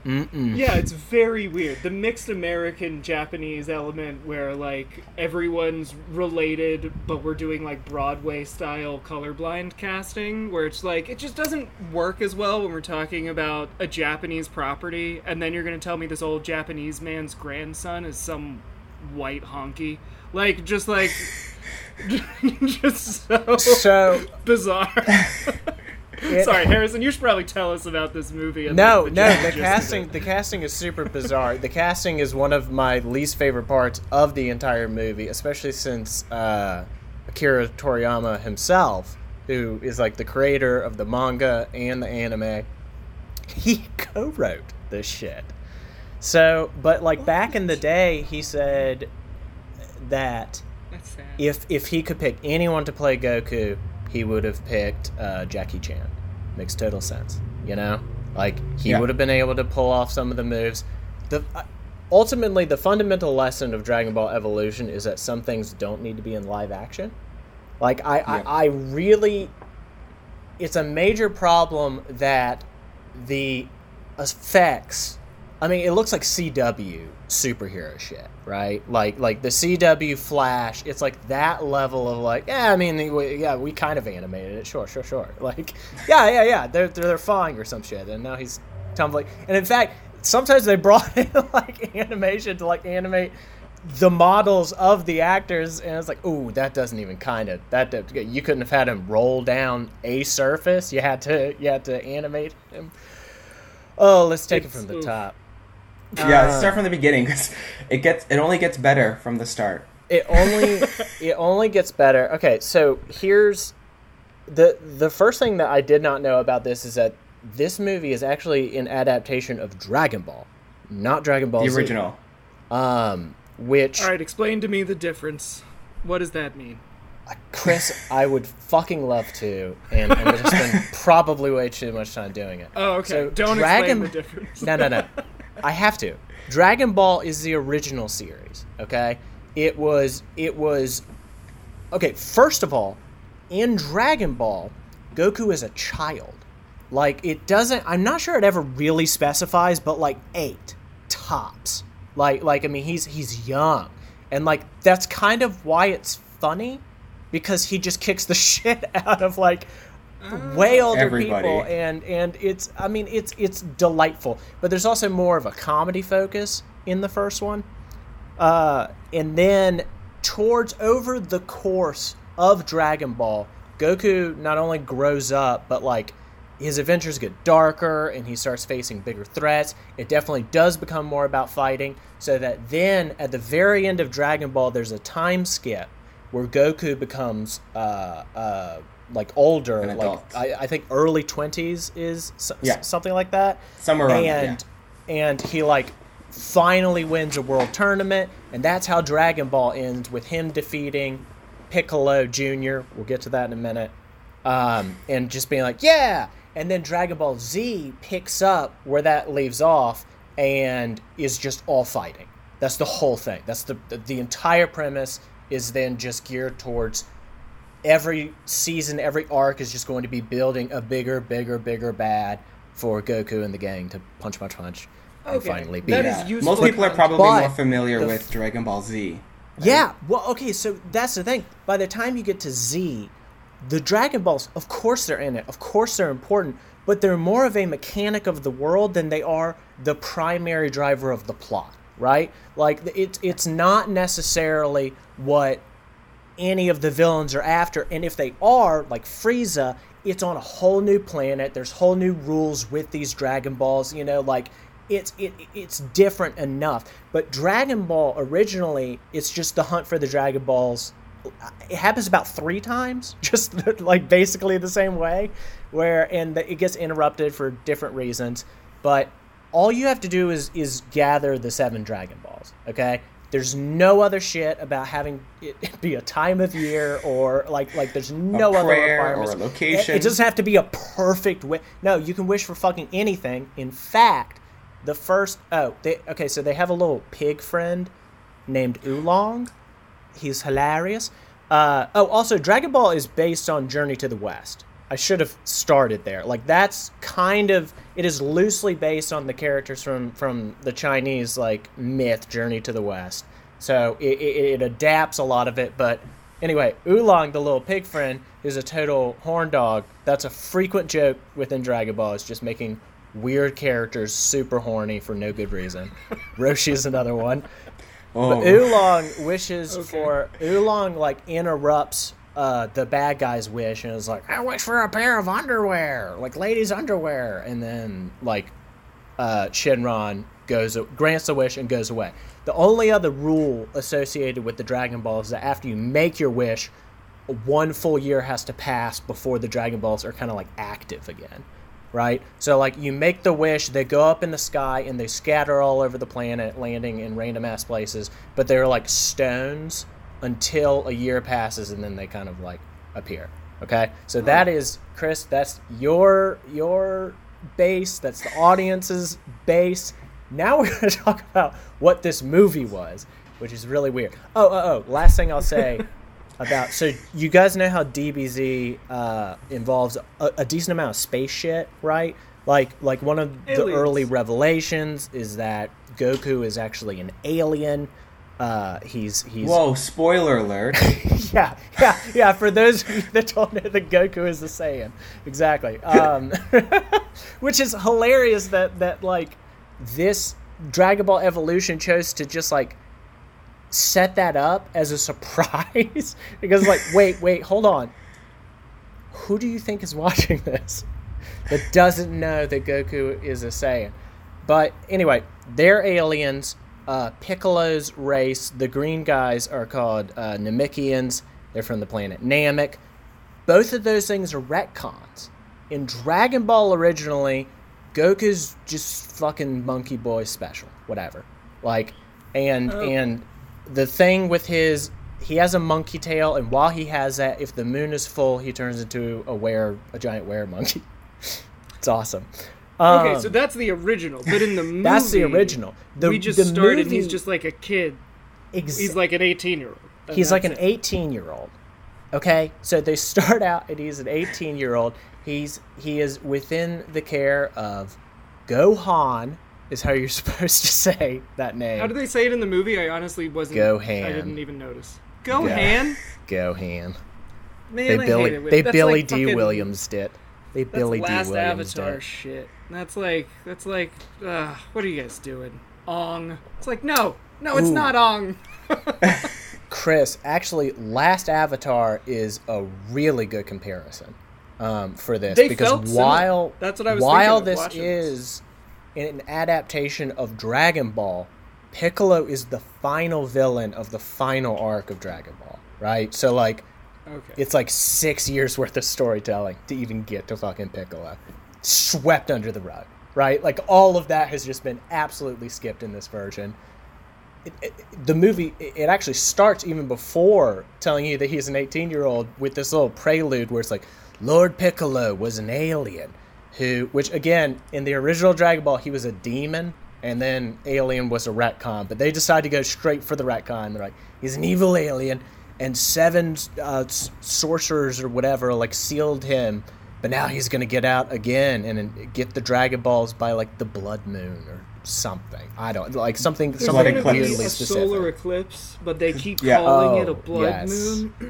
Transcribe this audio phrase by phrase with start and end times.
[0.04, 1.82] Yeah, it's very weird.
[1.82, 9.00] The mixed American Japanese element where like everyone's related but we're doing like Broadway style
[9.04, 13.68] colorblind casting where it's like it just doesn't work as well when we're talking about
[13.78, 18.04] a Japanese property and then you're going to tell me this old Japanese man's grandson
[18.04, 18.62] is some
[19.14, 19.98] white honky.
[20.32, 21.10] Like just like
[22.64, 24.92] just so, So bizarre.
[26.22, 28.66] it- Sorry, Harrison, you should probably tell us about this movie.
[28.66, 31.56] And No, the, no, the casting the casting is super bizarre.
[31.58, 36.24] the casting is one of my least favorite parts of the entire movie, especially since
[36.30, 36.84] uh,
[37.28, 39.16] Akira Toriyama himself,
[39.46, 42.64] who is like the creator of the manga and the anime,
[43.54, 45.44] he co-wrote this shit.
[46.20, 49.08] So, but like back in the day, he said
[50.08, 50.62] that
[51.38, 53.76] if if he could pick anyone to play Goku,
[54.12, 56.10] he would have picked uh, Jackie Chan.
[56.56, 58.00] Makes total sense, you know.
[58.34, 59.00] Like he Yeah.
[59.00, 60.84] would have been able to pull off some of the moves.
[61.30, 61.62] The uh,
[62.10, 66.22] ultimately the fundamental lesson of Dragon Ball Evolution is that some things don't need to
[66.22, 67.10] be in live action.
[67.80, 68.42] Like I, Yeah.
[68.46, 69.48] I, I really,
[70.58, 72.64] it's a major problem that
[73.26, 73.66] the
[74.18, 75.18] effects.
[75.62, 78.82] I mean, it looks like CW superhero shit, right?
[78.90, 80.82] Like, like the CW Flash.
[80.84, 82.72] It's like that level of like, yeah.
[82.72, 84.66] I mean, we, yeah, we kind of animated it.
[84.66, 85.28] Sure, sure, sure.
[85.40, 85.74] Like,
[86.08, 86.66] yeah, yeah, yeah.
[86.66, 88.08] They're they're, they're fine or some shit.
[88.08, 88.58] And now he's
[88.96, 89.26] tumbling.
[89.46, 93.30] And in fact, sometimes they brought in like animation to like animate
[93.98, 97.90] the models of the actors, and it's like, ooh, that doesn't even kind of that
[97.92, 100.92] that- you couldn't have had him roll down a surface.
[100.92, 102.90] You had to you had to animate him.
[103.96, 105.04] Oh, let's take It's- it from the oof.
[105.04, 105.34] top.
[106.16, 107.54] Yeah, Uh, start from the beginning because
[107.90, 109.86] it gets it only gets better from the start.
[110.08, 110.82] It only
[111.20, 112.30] it only gets better.
[112.34, 113.74] Okay, so here's
[114.46, 118.12] the the first thing that I did not know about this is that this movie
[118.12, 120.46] is actually an adaptation of Dragon Ball,
[120.90, 121.76] not Dragon Ball The Z.
[121.76, 122.16] original.
[122.70, 125.62] Um, which All right, explain to me the difference.
[126.04, 126.78] What does that mean?
[127.52, 132.32] Chris, I would fucking love to, and I'm gonna spend probably way too much time
[132.32, 132.68] doing it.
[132.76, 133.08] Oh, okay.
[133.08, 134.62] So, Don't Dragon- explain the difference.
[134.62, 135.04] No, no, no.
[135.62, 136.16] I have to.
[136.48, 138.66] Dragon Ball is the original series.
[138.80, 139.18] Okay,
[139.54, 141.02] it was it was
[141.92, 142.12] okay.
[142.12, 142.96] First of all,
[143.50, 144.70] in Dragon Ball,
[145.14, 146.34] Goku is a child.
[146.90, 147.82] Like it doesn't.
[147.86, 150.76] I'm not sure it ever really specifies, but like eight
[151.08, 151.84] tops.
[152.16, 153.88] Like like I mean he's he's young,
[154.30, 156.80] and like that's kind of why it's funny,
[157.30, 159.66] because he just kicks the shit out of like
[160.54, 161.48] way older Everybody.
[161.48, 164.38] people, and and it's I mean it's it's delightful.
[164.60, 167.64] But there's also more of a comedy focus in the first one,
[168.38, 169.82] uh, and then
[170.22, 173.46] towards over the course of Dragon Ball,
[173.78, 176.14] Goku not only grows up, but like
[176.58, 179.74] his adventures get darker and he starts facing bigger threats.
[179.98, 181.96] It definitely does become more about fighting.
[182.18, 185.88] So that then at the very end of Dragon Ball, there's a time skip
[186.30, 188.78] where Goku becomes uh, uh,
[189.14, 190.34] like older, like.
[190.34, 192.80] I, I think early twenties is s- Yeah.
[192.80, 193.58] something like that.
[193.78, 194.64] Somewhere around there, and
[195.08, 195.86] and he like
[196.30, 201.24] finally wins a world tournament, and that's how Dragon Ball ends with him defeating
[201.70, 202.80] Piccolo Jr.
[202.96, 203.90] We'll get to that in a minute,
[204.44, 206.28] um, and just being like, yeah.
[206.54, 210.04] And then Dragon Ball Z picks up where that leaves off,
[210.38, 212.28] and is just all fighting.
[212.60, 213.42] That's the whole thing.
[213.46, 217.04] That's the the, the entire premise is then just geared towards
[217.84, 222.38] every season, every arc is just going to be building a bigger, bigger, bigger bad
[222.72, 224.88] for Goku and the gang to punch, punch, punch,
[225.26, 225.92] and finally beat.
[225.92, 226.08] that it.
[226.08, 226.26] is Yeah.
[226.26, 229.18] useful Most people are probably But more familiar the with Dragon Ball Z.
[229.58, 231.44] Yeah, well, okay, so that's the thing.
[231.66, 233.10] By the time you get to Z,
[233.68, 237.44] the Dragon Balls, of course they're in it, of course they're important, but they're more
[237.44, 241.74] of a mechanic of the world than they are the primary driver of the plot,
[241.98, 242.32] right?
[242.56, 245.60] Like it's it's not necessarily what
[246.42, 250.40] any of the villains are after, and if they are, like Frieza, it's on a
[250.40, 251.54] whole new planet.
[251.54, 254.48] There's whole new rules with these Dragon Balls, you know, like
[254.88, 256.84] it's it it's different enough.
[257.12, 260.92] But Dragon Ball originally, it's just the hunt for the Dragon Balls.
[261.70, 265.30] It happens about three times, just like basically the same way,
[265.70, 268.44] where and it gets interrupted for different reasons.
[268.82, 269.08] But
[269.52, 272.52] all you have to do is is gather the seven Dragon Balls.
[272.66, 273.00] Okay,
[273.32, 277.92] there's no other shit about having it be a time of year or like like
[277.92, 279.32] there's no other prayer or a requirements.
[279.32, 279.96] It- location.
[279.96, 281.62] It, doesn't have to be a perfect wish.
[281.82, 283.50] No, you can wish for fucking anything.
[283.56, 284.38] In fact,
[284.84, 287.90] the first oh they okay so they have a little pig friend
[288.46, 289.50] named Oolong.
[290.14, 291.10] He's hilarious.
[291.50, 294.64] Uh, oh, also, Dragon Ball is based on Journey to the West.
[294.92, 296.22] I should have started there.
[296.22, 301.38] Like that's kind of it is loosely based on the characters from from the Chinese
[301.38, 303.24] like myth Journey to the West.
[303.58, 305.78] So it, it, it adapts a lot of it.
[305.78, 305.98] But
[306.42, 309.84] anyway, Oolong, the little pig friend, is a total horn dog.
[310.04, 312.12] That's a frequent joke within Dragon Ball.
[312.12, 312.78] Is just making
[313.14, 315.90] weird characters super horny for no good reason.
[316.36, 317.44] Roshi is another one.
[318.14, 324.08] Oh, But Oolong wishes for Oolong like interrupts uh, the bad guy's wish and is
[324.08, 328.46] like, I wish for a pair of underwear, like ladies' underwear, and then like
[329.18, 332.12] uh, Shenron goes grants the wish and goes away.
[332.44, 336.30] The only other rule associated with the Dragon Ball is that after you make your
[336.30, 336.70] wish,
[337.44, 341.08] one full year has to pass before the Dragon Balls are kind of like active
[341.08, 341.44] again.
[341.92, 342.22] Right?
[342.38, 345.60] So, like, you make the wish, they go up in the sky and they scatter
[345.60, 349.84] all over the planet, landing in random ass places, but they're like stones
[350.22, 352.60] until a year passes and then they kind of like
[352.94, 353.28] appear.
[353.62, 353.92] Okay?
[354.06, 357.14] So, that is, Chris, that's your, your
[357.56, 359.94] base, that's the audience's base.
[360.30, 363.06] Now we're going to talk about what this movie was,
[363.38, 364.14] which is really weird.
[364.34, 365.80] Oh, oh, oh, last thing I'll say
[366.38, 371.30] about so you guys know how DBZ uh, involves a, a decent amount of space
[371.30, 372.16] shit, right?
[372.46, 377.88] Like like one of the early revelations is that Goku is actually an alien.
[378.42, 380.76] Uh, he's he's Whoa, spoiler alert.
[381.32, 382.32] yeah yeah yeah.
[382.32, 382.82] For those
[383.12, 384.90] that don't know, that Goku is a Saiyan,
[385.26, 385.78] exactly.
[385.84, 386.32] Um,
[387.40, 389.36] which is hilarious that that like
[389.94, 390.34] this
[390.72, 392.76] Dragon Ball Evolution chose to just like
[393.70, 397.92] set that up as a surprise because like wait wait hold on
[399.12, 400.84] who do you think is watching this
[401.48, 403.90] that doesn't know that goku is a saiyan
[404.46, 405.22] but anyway
[405.56, 406.56] they're aliens
[406.88, 411.22] uh, piccolo's race the green guys are called uh, namekians.
[411.52, 412.74] They're from the planet namek.
[413.46, 415.30] Both of those things are retcons.
[415.70, 417.46] In dragon ball originally
[417.94, 421.24] goku's just fucking monkey boy special whatever.
[421.62, 421.94] Like
[422.34, 423.22] and and
[423.66, 427.54] the thing with his he has a monkey tail and while he has that if
[427.54, 430.82] the moon is full he turns into a were a giant were monkey.
[431.78, 432.24] It's awesome
[432.82, 436.18] Okay, Um, so that's the original, but in the movie, that's the original the, we
[436.18, 436.80] just started.
[436.86, 437.96] and He's just like a kid.
[438.52, 440.16] ex- He's like an 18 year old.
[440.16, 441.48] he's like an 18 year old
[442.12, 444.92] okay so they start out and he's an 18 year old
[445.24, 447.96] he's he is within the care of
[448.48, 449.36] gohan
[449.70, 452.46] is how you're supposed to say that name How do they say it in the
[452.46, 452.78] movie?
[452.78, 453.58] I honestly wasn't.
[453.60, 454.04] Gohan.
[454.04, 454.98] I didn't even notice.
[455.24, 455.96] Gohan.
[456.26, 456.94] gohan
[457.70, 460.10] Man, They I Billy they Billy like D fucking- Williams did.
[460.52, 462.02] They That's Billy D last Williams Avatar did.
[462.02, 462.48] shit.
[462.70, 463.92] That's like that's like
[464.24, 465.60] uh, what are you guys doing?
[465.88, 466.38] Ong.
[466.58, 467.74] It's like no, no, it's Ooh.
[467.74, 468.36] not Ong.
[469.70, 474.14] Chris, actually, Last Avatar is a really good comparison
[474.60, 478.04] um, for this They because while That's what I was while this watching this.
[478.04, 478.42] is
[478.96, 481.26] an adaptation of Dragon Ball,
[481.72, 486.12] Piccolo is the final villain of the final arc of Dragon Ball, right?
[486.12, 486.62] So like,
[487.06, 487.34] Okay.
[487.36, 491.16] it's like six years worth of storytelling to even get to fucking Piccolo,
[491.60, 493.42] swept under the rug, right?
[493.42, 496.54] Like all of that has just been absolutely skipped in this version
[497.44, 501.90] it, it, the movie it actually starts even before telling you that he's an 18
[501.90, 503.86] year old with this little prelude where it's like
[504.20, 506.12] lord piccolo was an alien
[506.58, 511.08] who which again in the original dragon ball he was a demon and then alien
[511.08, 514.36] was a retcon but they decided to go straight for the retcon they're like he's
[514.36, 515.20] an evil alien
[515.60, 519.62] and seven uh, sorcerers or whatever like sealed him
[520.00, 523.64] but now he's gonna get out again and get the dragon balls by like the
[523.64, 528.08] blood moon or something i don't like something There's something gonna be a specific solar
[528.08, 529.58] eclipse, but they keep Yeah.
[529.58, 530.70] calling it a Oh, blood yes.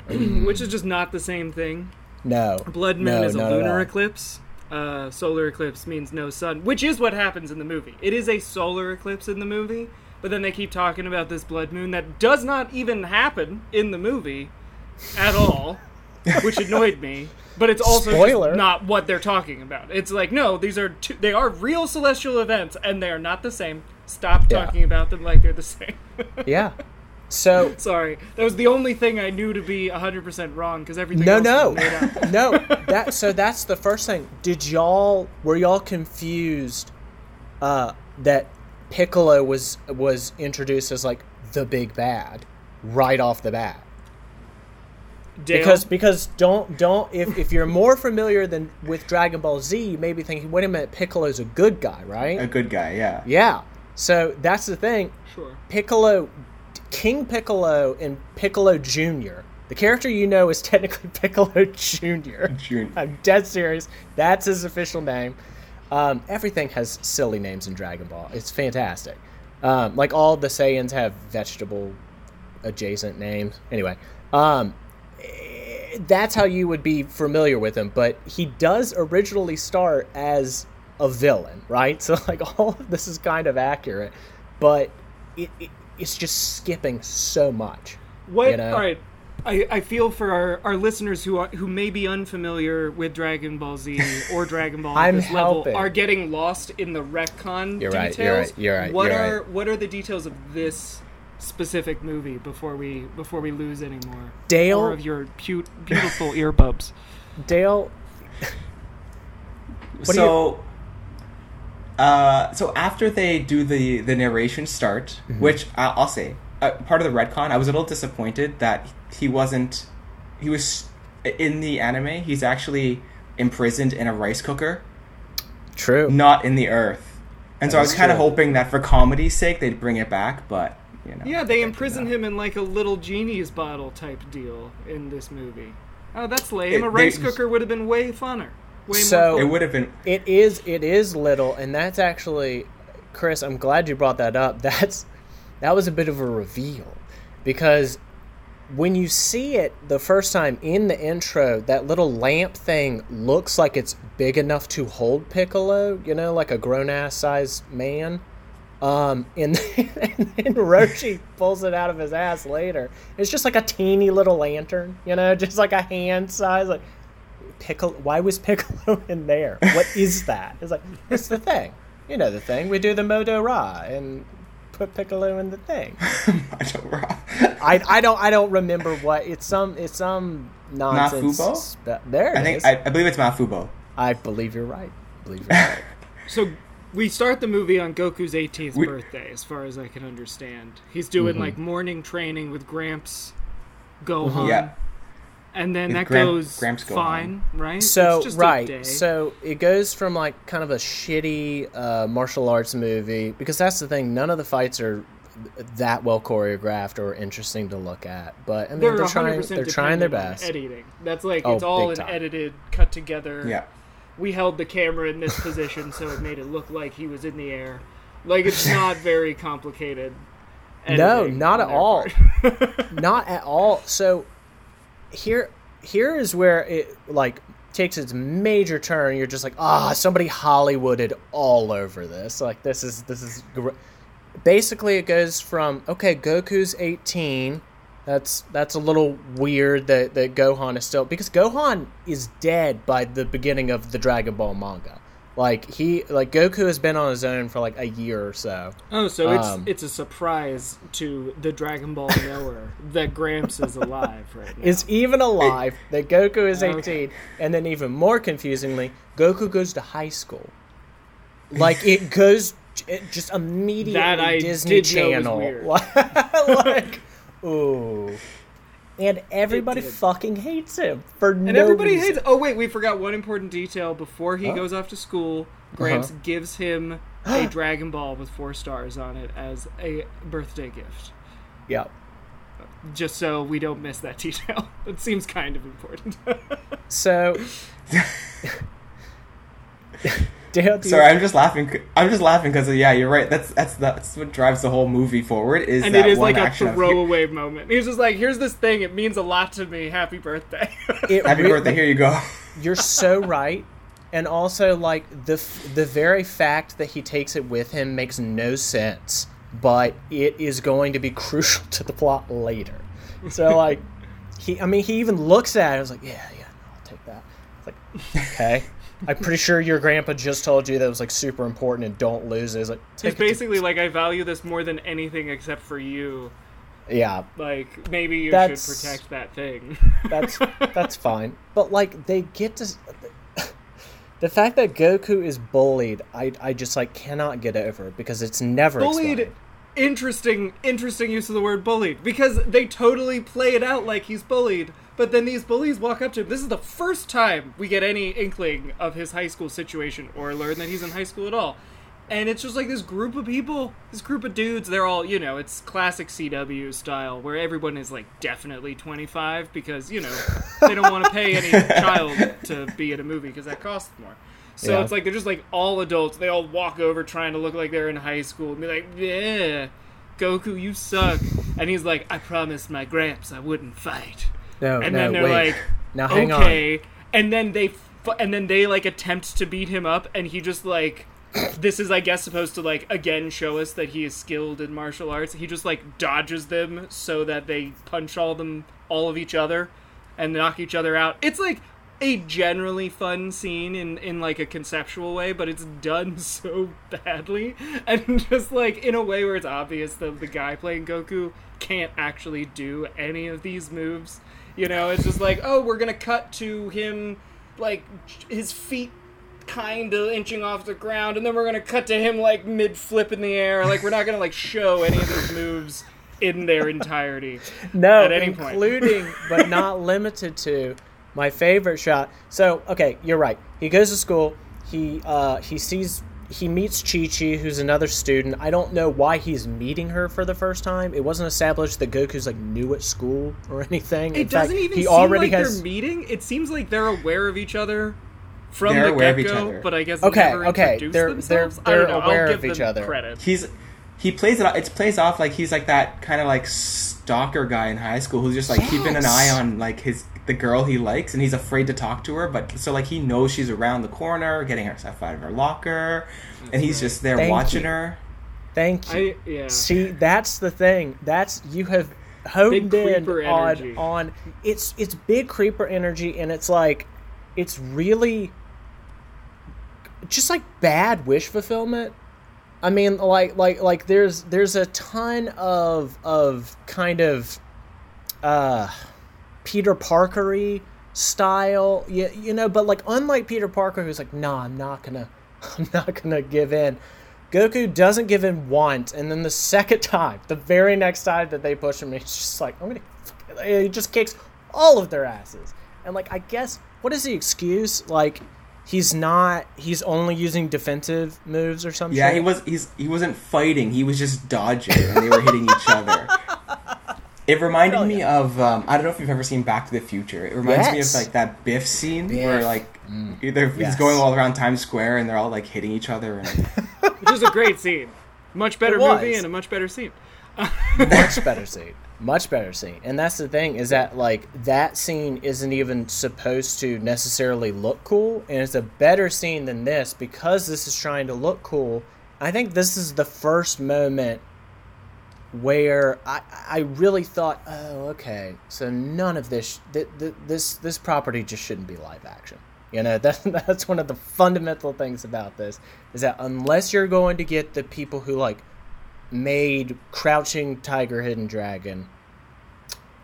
[0.09, 1.91] moon, which is just not the same thing.
[2.25, 4.41] no Blood moon no, is a lunar eclipse.
[4.71, 7.95] Uh, solar eclipse means no sun, which is what happens in the movie.
[8.01, 9.91] It is a solar eclipse in the movie,
[10.23, 13.91] but then they keep talking about this blood moon that does not even happen in
[13.91, 14.49] the movie
[15.19, 15.79] at all,
[16.43, 17.29] which annoyed me.
[17.59, 19.91] But it's also not what they're talking about.
[19.91, 23.43] It's like no, these are two, they are real celestial events, and they are not
[23.43, 23.83] the same.
[24.07, 24.65] Stop Yeah.
[24.65, 25.95] talking about them like they're the same.
[26.47, 26.73] yeah
[27.29, 31.25] so Sorry, that was the only thing I knew to be 100% wrong because everything
[31.25, 32.31] no else no made up.
[32.31, 32.51] no
[32.89, 36.91] that so that's the first thing did y'all were y'all confused
[37.63, 38.49] uh that
[38.93, 42.45] piccolo was was introduced as like the big bad
[42.83, 43.83] right off the bat
[45.45, 49.83] Dale, because because don't don't if, if you're more familiar than with dragon ball z
[49.93, 52.95] you may be thinking wait a minute piccolo's a good guy right A good guy,
[52.95, 53.23] yeah.
[53.27, 53.63] yeah
[53.95, 55.57] so that's the thing sure.
[55.69, 56.29] Piccolo,
[56.91, 59.41] King Piccolo, and Piccolo Jr.
[59.69, 62.47] The character you know is technically Piccolo Jr.
[62.57, 63.89] Jun- I'm dead serious.
[64.17, 65.35] That's his official name.
[65.93, 68.31] Um, everything has silly names in Dragon Ball.
[68.33, 69.19] It's fantastic.
[69.63, 71.93] Um, like all the Saiyans have vegetable
[72.63, 73.61] adjacent names.
[73.71, 73.99] Anyway,
[74.33, 74.75] um,
[75.23, 77.93] eh, that's how you would be familiar with him.
[77.95, 80.67] But he does originally start as
[80.99, 82.01] a villain, right?
[82.03, 84.15] So like all of this is kind of accurate,
[84.61, 84.91] but
[85.37, 87.99] it, it it's just skipping so much.
[88.29, 88.53] What?
[88.53, 88.73] You know?
[88.73, 88.99] All right.
[89.45, 93.59] I, I feel for our, our listeners who are, who may be unfamiliar with Dragon
[93.59, 94.01] Ball Z
[94.33, 98.11] or Dragon Ball at I'm this level are getting lost in the retcon You're right,
[98.13, 98.17] details.
[98.19, 99.49] you're right, you're right, What you're are right.
[99.49, 101.01] what are the details of this
[101.39, 104.33] specific movie before we before we lose any more?
[104.47, 106.93] Dale- More of your pu- beautiful earbubs.
[107.49, 107.91] Dale,
[109.99, 110.65] do so
[111.99, 115.41] uh so after they do the the narration start Mm-hmm.
[115.41, 118.89] which I, i'll say uh, part of the retcon i was a little disappointed that
[119.19, 119.87] he wasn't
[120.41, 120.89] he was
[121.39, 123.01] in the anime he's actually
[123.39, 124.83] imprisoned in a rice cooker
[125.77, 126.11] true.
[126.11, 127.19] not in the earth
[127.61, 130.47] and so i was kind of hoping that for comedy's sake they'd bring it back
[130.49, 134.71] but you know Yeah, they imprison him in like a little genie's bottle type deal
[134.89, 135.75] in this movie.
[136.15, 136.75] Oh, that's lame.
[136.75, 138.51] It- a rice they- cooker would have been way funner.
[138.87, 142.67] Way So- more it would have been It is it is little, and that's actually,
[143.15, 143.43] Chris.
[143.43, 144.63] I'm glad you brought that up.
[144.69, 145.05] That's
[145.59, 146.87] that was a bit of a reveal
[147.43, 147.99] because
[148.75, 153.59] when you see it the first time in the intro, that little lamp thing looks
[153.59, 156.01] like it's big enough to hold Piccolo.
[156.05, 158.21] You know, like a grown ass sized man.
[158.81, 162.91] Um, and then, and then Roshi pulls it out of his ass later.
[163.17, 166.69] It's just like a teeny little lantern, you know, just like a hand size.
[166.69, 166.83] Like,
[167.59, 167.93] Piccolo.
[167.93, 169.59] Why was Piccolo in there?
[169.61, 170.57] What is that?
[170.61, 171.75] It's like it's the thing.
[172.09, 172.69] You know the thing.
[172.69, 174.25] We do the Modo Ra and
[174.73, 175.97] put Piccolo in the thing.
[176.01, 176.99] I don't know.
[177.63, 181.39] I, I don't I don't remember what it's some it's some nonsense.
[181.41, 181.57] Mafuba?
[181.57, 182.65] spe- there it I think is.
[182.65, 183.69] I, I believe it's Mafuba.
[183.97, 184.91] I believe you're right.
[185.21, 185.79] I believe you're right.
[186.29, 186.51] So
[186.95, 190.81] we start the movie on Goku's 18th We- birthday, as far as I can understand.
[190.93, 191.43] He's doing Mm-hmm.
[191.43, 193.33] like morning training with Gramps,
[194.05, 194.71] Gohan, Yeah.
[195.55, 196.95] And then that Gram- goes Gramps Gohan.
[196.95, 197.83] fine, right?
[197.83, 198.83] So it's just A right, day.
[198.83, 203.79] so it goes from like kind of a shitty uh, martial arts movie because that's
[203.81, 204.15] the thing.
[204.15, 205.05] None of the fights are
[205.77, 208.35] that well choreographed or interesting to look at.
[208.47, 209.41] But I mean, they're, they're, trying.
[209.41, 210.45] They're trying their best.
[210.45, 210.85] Editing.
[211.05, 212.15] That's like Oh, it's all big an time.
[212.15, 213.45] edited, cut together.
[213.47, 213.65] Yeah.
[214.19, 217.25] We held the camera in this position, so it made it look like he was
[217.25, 217.81] in the air.
[218.27, 220.13] Like it's not very complicated.
[220.89, 222.05] No, not at all.
[222.93, 223.81] Not at all.
[223.87, 224.27] So
[225.13, 225.51] here,
[225.83, 227.41] here is where it like
[227.73, 229.17] takes its major turn.
[229.17, 232.41] You're just like, ah, somebody Hollywooded all over this.
[232.41, 233.71] Like this is this is gr-.
[234.45, 237.61] basically it goes from okay, Goku's 18.
[238.05, 243.05] That's that's a little weird that that Gohan is still because Gohan is dead by
[243.05, 245.01] the beginning of the Dragon Ball manga.
[245.35, 248.73] Like he like Goku has been on his own for like a year or so.
[248.91, 253.77] Oh, so it's Um, it's a surprise to the Dragon Ball knower that Gramps is
[253.77, 254.65] alive right now.
[254.65, 257.09] is even alive, that Goku is 18, Okay.
[257.41, 260.51] and then even more confusingly, Goku goes to high school.
[261.51, 262.53] Like it goes
[262.87, 266.57] it just immediately Disney did know was Channel.
[266.65, 267.01] like
[267.43, 268.17] ooh.
[268.99, 272.15] And everybody fucking hates him for and no everybody reason.
[272.15, 272.23] hates.
[272.27, 273.95] Oh wait, we forgot one important detail.
[273.95, 274.55] Before he Huh?
[274.55, 276.19] goes off to school, Gramps Uh-huh.
[276.23, 281.13] gives him a Dragon Ball with four stars on it as a birthday gift.
[281.69, 281.85] Yeah.
[282.95, 284.69] Just so we don't miss that detail.
[284.87, 286.17] It seems kind of important.
[286.89, 287.35] So
[290.53, 291.71] Dale, do Sorry, I'm just laughing.
[291.71, 293.29] c- I'm just laughing because uh, yeah, you're right.
[293.29, 295.63] That's that's that's what drives the whole movie forward.
[295.63, 297.71] Is and that it is one like a action of, throwaway moment.
[297.71, 298.83] He's just like, "Here's this thing.
[298.83, 299.89] It means a lot to me.
[299.89, 300.75] Happy birthday."
[301.09, 301.75] it Happy re- birthday!
[301.75, 302.21] Here you go.
[302.61, 303.65] You're so right.
[304.13, 308.19] And also, like the f- the very fact that he takes it with him makes
[308.19, 309.27] no sense,
[309.61, 312.79] but it is going to be crucial to the plot later.
[313.31, 313.81] So, like,
[314.39, 315.77] he, I mean, he even looks at it.
[315.77, 317.23] I was like, yeah, yeah, I'll take that.
[317.59, 318.65] It's like, okay,
[319.09, 322.29] I'm pretty sure your grandpa just told you that was like super important and don't
[322.29, 322.61] lose it.
[322.61, 326.31] It's like, It's basically like, "I value this more than anything except for you.
[326.91, 329.77] yeah, Like, maybe you That's- should protect that thing."
[330.11, 330.39] that's
[330.75, 331.37] that's fine.
[331.55, 332.67] But like they get to
[334.21, 338.41] the fact that Goku is bullied, I I just like cannot get over because it's
[338.41, 339.37] never bullied explained.
[339.75, 344.23] interesting interesting use of the word bullied because they totally play it out like he's
[344.23, 347.69] bullied but then these bullies walk up to him this is the first time we
[347.69, 351.27] get any inkling of his high school situation or learn that he's in high school
[351.27, 351.57] at all
[352.11, 355.19] and it's just like this group of people this group of dudes they're all you
[355.19, 360.15] know it's classic cw style where everyone is like definitely 25 because you know
[360.61, 361.51] they don't want to pay any
[361.81, 362.13] child
[362.45, 364.15] to be in a movie because that costs more
[364.57, 364.83] so Yeah.
[364.83, 366.19] it's like they're just like all adults.
[366.19, 368.87] They all walk over trying to look like they're in high school and be like,
[368.95, 369.69] "Yeah,
[370.19, 371.21] Goku, you suck."
[371.57, 374.27] And he's like, "I promised my Gramps I wouldn't fight."
[374.63, 375.47] No, And no, then they're wait.
[375.49, 375.57] like,
[375.95, 376.43] now hang on.
[376.43, 376.81] "Okay."
[377.13, 380.41] And then they fu- and then they like attempt to beat him up, and he
[380.41, 381.07] just like.
[381.59, 384.75] This is, I guess, supposed to like again show us that he is skilled in
[384.75, 385.33] martial arts.
[385.33, 389.71] He just like dodges them so that they punch all them, all of each other,
[390.19, 391.17] and knock each other out.
[391.23, 391.63] It's like
[392.03, 397.57] a generally fun scene in in like a conceptual way, but it's done so badly
[397.87, 401.93] and just like in a way where it's obvious that the guy playing Goku can't
[401.97, 404.21] actually do any of these moves.
[404.57, 407.17] You know, it's just like, oh, we're gonna cut to him
[407.59, 407.85] like
[408.29, 408.91] his feet
[409.47, 412.77] kind of inching off the ground, and then we're gonna cut to him like mid
[412.77, 413.65] flip in the air.
[413.65, 415.85] Like we're not gonna like show any of these moves
[416.21, 417.41] in their entirety.
[417.73, 418.53] No, at any point.
[418.55, 420.77] including but not limited to
[421.15, 422.11] my favorite shot.
[422.31, 423.39] So, okay, you're right.
[423.61, 424.37] He goes to school.
[424.71, 428.37] He uh, he sees he meets Chi Chi, who's another student.
[428.41, 430.95] I don't know why he's meeting her for the first time.
[430.95, 434.15] It wasn't established that Goku's like new at school or anything.
[434.17, 435.57] It In doesn't fact, even he seem already like has.
[435.57, 436.05] they're meeting.
[436.09, 437.95] It seems like they're aware of each other
[438.51, 441.13] from They're the aware get go, but I guess Okay, never okay, introduced they're- they're-
[441.15, 441.61] themselves.
[441.65, 442.01] I don't they're know.
[442.05, 442.85] aware I'll of give each them other.
[442.85, 443.21] Credit.
[443.23, 443.49] He's
[443.99, 444.47] he plays it.
[444.57, 448.21] It plays off like he's like that kind of like stalker guy in high school
[448.21, 451.33] who's just like keeping an eye on like his the girl he likes, and he's
[451.33, 452.29] afraid to talk to her.
[452.29, 455.31] But so like he knows she's around the corner, getting her stuff out of her
[455.31, 456.07] locker,
[456.53, 457.69] and he's just there Thank watching you.
[457.69, 457.99] her.
[458.55, 459.17] Thank you.
[459.27, 459.49] I yeah.
[459.49, 460.99] See, that's the thing.
[461.03, 461.93] That's you have
[462.27, 463.77] honed Big in on energy.
[463.77, 466.87] on it's it's big creeper energy and it's like
[467.37, 468.31] it's really
[470.09, 471.95] just like bad wish fulfillment.
[472.63, 477.39] I mean like like like there's there's a ton of of kind of
[478.23, 478.69] uh
[479.45, 484.57] Peter Parkery style, you, you know, but like unlike Peter Parker who's like, "Nah, I'm
[484.57, 485.09] not to
[485.59, 486.79] I'm not to give in."
[487.31, 491.43] Goku doesn't give in once, and then the second time, the very next time that
[491.43, 494.15] they push him, he's just like, "I'm gonna," he just kicks
[494.53, 495.55] all of their asses.
[495.85, 497.89] And like, I guess what is the excuse?
[497.89, 498.21] Like,
[498.67, 499.47] he's not.
[499.57, 501.97] He's only using defensive moves or something.
[501.97, 502.43] Yeah, he was.
[502.45, 503.73] He's he wasn't fighting.
[503.73, 506.09] He was just dodging, and they were hitting each other.
[507.33, 509.73] It reminded Hell me of um, I don't know if you've ever seen Back to
[509.73, 510.27] the Future.
[510.27, 512.45] It reminds me of like that Biff scene where Biff.
[512.47, 512.79] like
[513.23, 513.79] they're, he's Yes.
[513.79, 516.19] going all around Times Square and they're all like hitting each other.
[516.19, 516.29] And
[517.01, 517.89] Which is a great scene.
[518.35, 519.93] Much better movie and a much better scene.
[520.79, 521.75] much better scene.
[522.01, 522.81] Much better scene.
[522.85, 527.83] And that's the thing is that like that scene isn't even supposed to necessarily look
[527.85, 531.83] cool and it's a better scene than this because this is trying to look cool.
[532.21, 534.21] I think this is the first moment
[535.33, 540.79] where I, I really thought, oh, okay, so none of this, th- th- this, this
[540.79, 542.39] property just shouldn't be live action.
[542.71, 545.61] You know, that, that's one of the fundamental things about this
[545.95, 548.39] is that unless you're going to get the people who like
[549.11, 551.89] made Crouching Tiger, Hidden Dragon,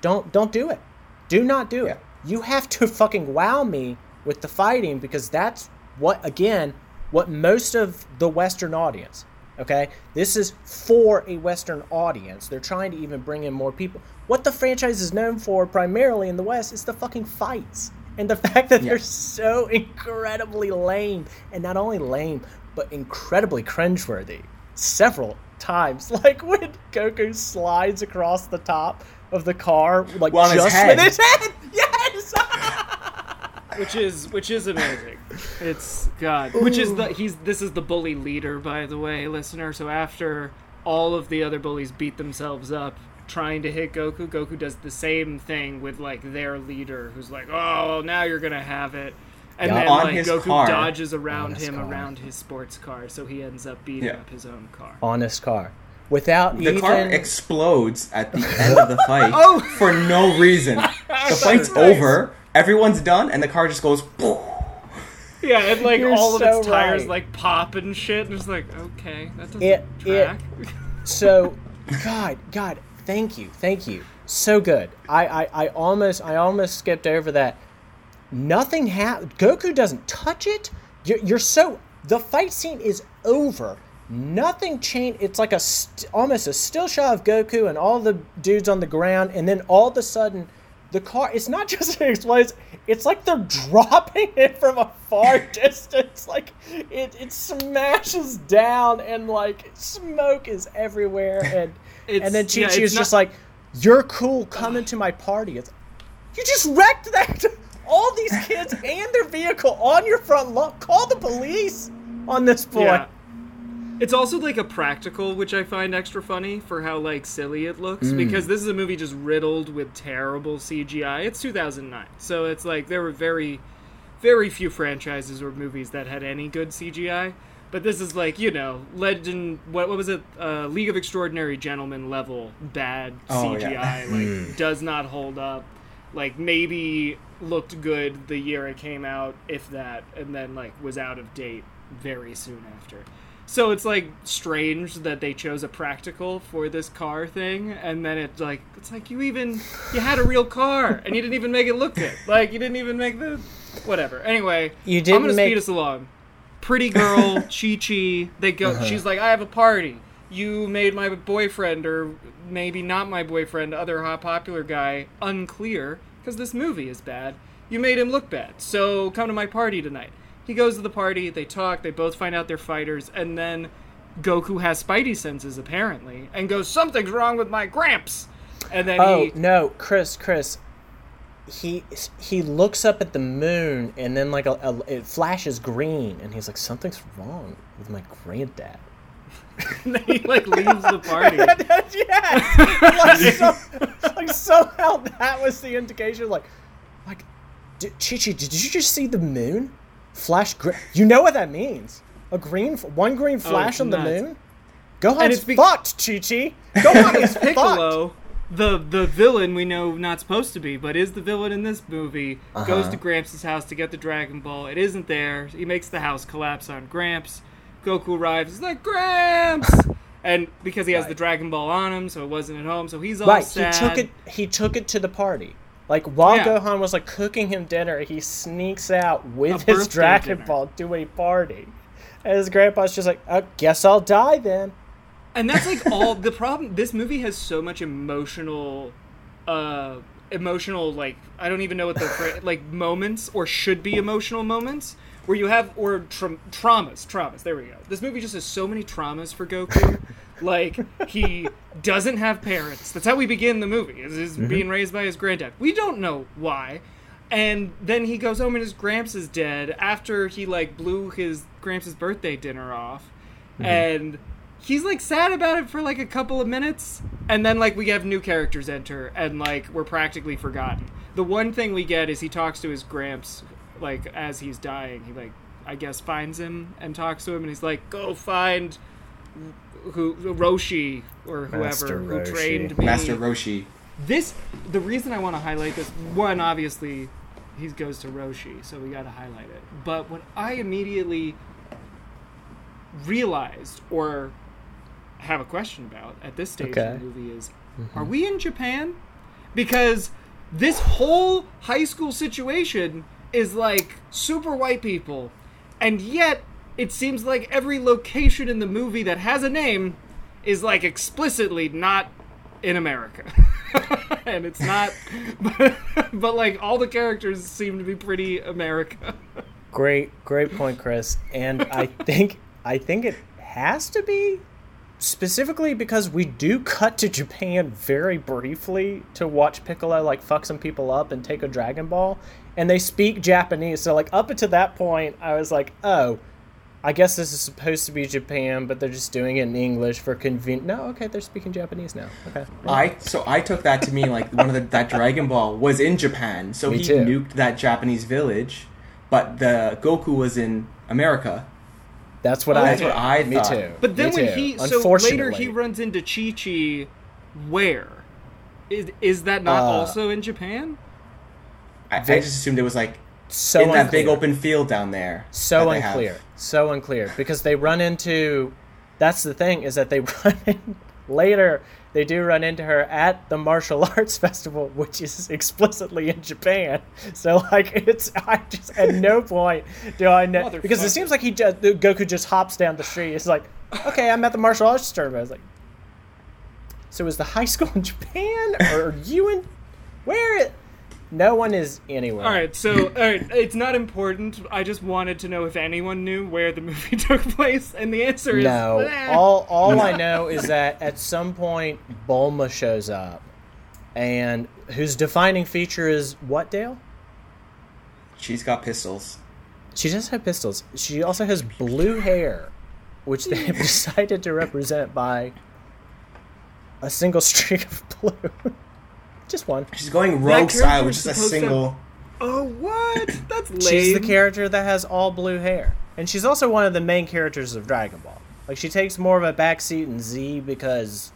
[0.01, 0.81] don't don't do it.
[1.29, 2.01] Do not do it.
[2.25, 6.75] You have to fucking wow me with the fighting because that's what again
[7.11, 9.25] what most of the Western audience.
[9.59, 12.47] Okay, this is for a Western audience.
[12.47, 14.01] They're trying to even bring in more people.
[14.29, 18.31] What the franchise is known for primarily in the West is the fucking fights and
[18.31, 18.91] the fact that Yeah.
[18.91, 22.41] they're so incredibly lame, and not only lame,
[22.77, 24.43] but incredibly cringeworthy.
[24.75, 30.63] Several times, like when Goku slides across the top of the car, like Well, his
[30.63, 30.97] just head.
[30.97, 31.53] with his head.
[33.79, 33.95] Yes.
[33.95, 35.19] which is which is amazing.
[35.61, 39.73] It's God, which is the he's this is the bully leader, by the way, listener.
[39.73, 40.51] So after
[40.85, 44.91] all of the other bullies beat themselves up trying to hit Goku, Goku does the
[44.91, 49.15] same thing with like their leader, who's like, "Oh, now you're gonna have it."
[49.59, 49.81] And Yeah.
[49.81, 50.67] then On like his Goku car.
[50.69, 51.85] dodges around him car.
[51.91, 54.13] around his sports car, so he ends up beating Yeah.
[54.15, 54.97] up his own car.
[55.03, 55.73] On his car,
[56.11, 56.81] without The even.
[56.81, 59.61] car explodes at the end of the fight Oh!
[59.79, 60.77] for no reason.
[60.77, 61.77] The fight's nice.
[61.97, 64.03] over, everyone's done, and the car just goes.
[65.41, 67.09] Yeah, and like You're all of its tires right.
[67.09, 70.41] like pop and shit, and it's like, okay, that doesn't It- it- track.
[71.05, 71.57] so
[72.05, 77.07] god god thank you thank you so good i i, I almost i almost skipped
[77.07, 77.57] over that
[78.31, 80.71] nothing happened goku doesn't touch it
[81.07, 85.23] you're, you're so the fight scene is over nothing changed.
[85.23, 88.81] It's like a st- almost a still shot of goku and all the dudes on
[88.81, 90.49] the ground and then all of a sudden
[90.91, 92.55] the car it's not just an explodes
[92.87, 96.27] it's like they're dropping it from a far distance.
[96.27, 101.43] Like it, it smashes down and like smoke is everywhere.
[102.09, 103.31] And It's- and then Chi Chi is just like
[103.81, 105.59] you're cool coming to my party.
[105.59, 105.71] It's
[106.35, 107.45] you just wrecked that
[107.87, 110.73] all these kids and their vehicle on your front lawn.
[110.81, 111.91] Call the police
[112.27, 112.85] on this boy.
[112.85, 113.07] Yeah.
[114.01, 117.81] It's also like a practical, which I find extra funny for how like silly it
[117.81, 118.17] looks Mm.
[118.17, 121.25] because this is a movie just riddled with terrible CGI.
[121.27, 123.59] It's 2009, so it's like there were very,
[124.23, 127.33] very few franchises or movies that had any good CGI.
[127.71, 129.59] But this is like you know, Legend.
[129.71, 130.23] What, what was it?
[130.41, 133.71] Uh, League of Extraordinary Gentlemen level bad Oh, CGI.
[133.73, 134.07] yeah.
[134.49, 135.65] Like does not hold up.
[136.15, 140.97] Like maybe looked good the year it came out, if that, and then like was
[140.97, 142.99] out of date very soon after.
[143.51, 148.19] So it's like strange that they chose a practical for this car thing, and then
[148.19, 149.55] it's like it's like you even
[149.95, 152.13] you had a real car and you didn't even make it look good.
[152.27, 153.41] Like you didn't even make the
[153.87, 154.21] whatever.
[154.21, 156.09] Anyway, You did I'm gonna make- speed us along.
[156.61, 158.29] Pretty girl, Chi Chi.
[158.39, 158.73] They go.
[158.73, 158.85] Uh-huh.
[158.85, 159.97] She's like, I have a party.
[160.31, 162.17] You made my boyfriend, or
[162.51, 167.35] maybe not my boyfriend, other hot popular guy, unclear because this movie is bad.
[167.71, 168.61] You made him look bad.
[168.61, 170.11] So come to my party tonight.
[170.49, 171.29] He goes to the party.
[171.29, 171.83] They talk.
[171.83, 173.69] They both find out they're fighters, and then
[174.23, 178.29] Goku has Spidey senses apparently, and goes, "Something's wrong with my Gramps."
[178.73, 180.57] And then Oh he no, Chris, Chris.
[181.51, 181.85] He
[182.19, 186.35] he looks up at the moon and then like a, a it flashes green and
[186.35, 188.79] he's like something's wrong with my granddad.
[189.85, 191.37] And then he like leaves the party.
[191.95, 193.57] yes, like,
[194.01, 196.29] so, like somehow that was the indication.
[196.29, 196.45] Like,
[197.07, 197.25] like,
[197.81, 199.73] Chi Chi, did you just see the moon
[200.19, 200.55] flash?
[200.55, 202.03] Gr- you know what that means?
[202.33, 204.23] A green, f- one green flash Oh, on the nuts.
[204.23, 204.37] moon.
[205.01, 206.53] Gohan's it's bec- fucked, Chi Chi.
[206.77, 207.45] Gohan is fucked.
[207.47, 208.13] Piccolo,
[208.51, 211.83] the the villain we know not supposed to be, but is the villain in this
[211.89, 212.91] movie, goes Uh-huh.
[212.91, 214.67] to Gramps' house to get the Dragon Ball.
[214.67, 215.47] It isn't there.
[215.47, 217.43] He makes the house collapse on Gramps.
[217.85, 218.53] Goku arrives.
[218.53, 219.71] He's like Gramps,
[220.25, 222.89] and because he has the Dragon Ball on him, so it wasn't at home.
[222.89, 223.75] So he's all Right, sad.
[223.75, 224.11] he took it.
[224.27, 225.55] He took it to the party.
[225.89, 226.45] Like while Yeah.
[226.59, 230.47] Gohan was like cooking him dinner, he sneaks out with A his Dragon dinner.
[230.47, 231.67] Ball to a party,
[232.25, 234.73] and his grandpa's just like, "I guess I'll die then."
[235.35, 238.93] and that's like all the problem this movie has so much emotional
[239.47, 239.97] uh
[240.31, 244.97] emotional like i don't even know what the like moments or should be emotional moments
[245.27, 248.67] where you have or tra- traumas traumas there we go this movie just has so
[248.67, 250.01] many traumas for goku
[250.43, 251.49] like he
[251.83, 252.93] doesn't have parents.
[252.93, 254.49] That's how we begin the movie is, is mm-hmm.
[254.49, 255.53] being raised by his granddad.
[255.59, 256.81] We don't know why.
[257.31, 261.45] And then he goes home and his gramps is dead after he like blew his
[261.61, 263.11] gramps' birthday dinner off.
[263.55, 263.65] Mm-hmm.
[263.65, 264.19] And
[264.61, 267.03] he's like sad about it for like a couple of minutes.
[267.29, 270.91] And then like we have new characters enter, and like we're practically forgotten.
[271.15, 273.43] The one thing we get is he talks to his Gramps,
[273.81, 275.05] like as he's dying.
[275.05, 275.33] He like
[275.67, 278.79] I guess finds him and talks to him, and he's like, "Go find
[279.93, 282.33] who Roshi or whoever Master who Roshi.
[282.33, 283.65] trained me." Master Roshi.
[284.07, 284.35] this
[284.71, 287.09] the reason I want to highlight this one obviously
[287.59, 291.35] he goes to Roshi so we got to highlight it but what I immediately
[293.05, 294.31] realized or
[295.19, 296.87] have a question about at this stage Okay.
[296.95, 297.99] of the movie is mm-hmm.
[297.99, 298.95] are we in Japan
[299.55, 300.11] because
[300.53, 305.31] this whole high school situation is like super white people
[305.81, 306.43] and yet
[306.79, 309.97] it seems like every location in the movie that has a name
[310.45, 312.11] is like explicitly not
[312.63, 313.25] in America.
[314.27, 314.91] and it's not
[315.41, 315.77] but,
[316.13, 319.15] but like all the characters seem to be pretty America.
[319.71, 321.19] Great, great point, Chris.
[321.35, 324.41] And I think I think it has to be
[324.99, 330.59] specifically because we do cut to Japan very briefly to watch Piccolo like fuck some
[330.59, 332.19] people up and take a Dragon Ball,
[332.57, 333.83] and they speak Japanese.
[333.83, 336.19] So like up until that point, I was like, oh.
[336.83, 339.99] I guess this is supposed to be Japan, but they're just doing it in English
[339.99, 340.63] for conven.
[340.63, 342.09] No, okay, they're speaking Japanese now.
[342.29, 345.57] Okay, I so I took that to mean like one of the that Dragon Ball
[345.57, 346.95] was in Japan, so Me he too.
[346.99, 348.67] nuked that Japanese village,
[349.11, 351.47] but the Goku was in America.
[352.23, 352.65] that's what Oh, I.
[352.71, 353.49] that's what I Me thought.
[353.53, 353.73] too.
[353.81, 354.41] But then Me when too.
[354.41, 356.87] he so later he runs into Chi Chi
[357.49, 357.89] where?
[358.71, 360.79] Is is that not Uh, also in Japan?
[361.91, 365.27] I, I just assumed it was like so in that big open field down there.
[365.31, 365.95] so that have.
[365.95, 366.21] unclear.
[366.37, 367.13] So unclear.
[367.17, 368.53] Because they run into
[368.99, 370.77] that's the thing is that they run in
[371.09, 371.63] later
[371.95, 376.83] they do run into her at the martial arts festival which is explicitly in japan.
[377.15, 379.65] So like it's i just at no point
[379.97, 383.15] do i know because it seems like he just goku just hops down the street.
[383.15, 383.45] It's like
[383.87, 385.19] okay i'm at the martial arts tournament.
[385.19, 385.41] I was like
[386.91, 388.57] so is the high school in japan?
[388.73, 389.47] Or are you in
[390.05, 390.53] where
[391.11, 394.41] no one is anywhere All right, so all right, it's not important.
[394.51, 398.05] I just wanted to know if anyone knew where the movie took place, and the
[398.05, 399.13] answer is No, eh.
[399.13, 403.23] all all I know is that at some point Bulma shows up,
[403.95, 406.79] and whose defining feature is what Dale?
[408.19, 409.19] She's got pistols.
[409.75, 410.65] She does have pistols.
[410.75, 412.51] She also has blue hair,
[413.05, 415.33] which they have decided to represent by
[416.83, 418.31] a single streak of blue.
[419.29, 419.67] Just one.
[419.77, 421.77] She's going rogue style, was which is a supposed to- single.
[422.21, 423.07] Oh what?
[423.29, 423.61] That's lame.
[423.61, 427.07] She's the character that has all blue hair, and she's also one of the main
[427.07, 428.21] characters of Dragon Ball.
[428.49, 431.13] Like she takes more of a backseat in Z because,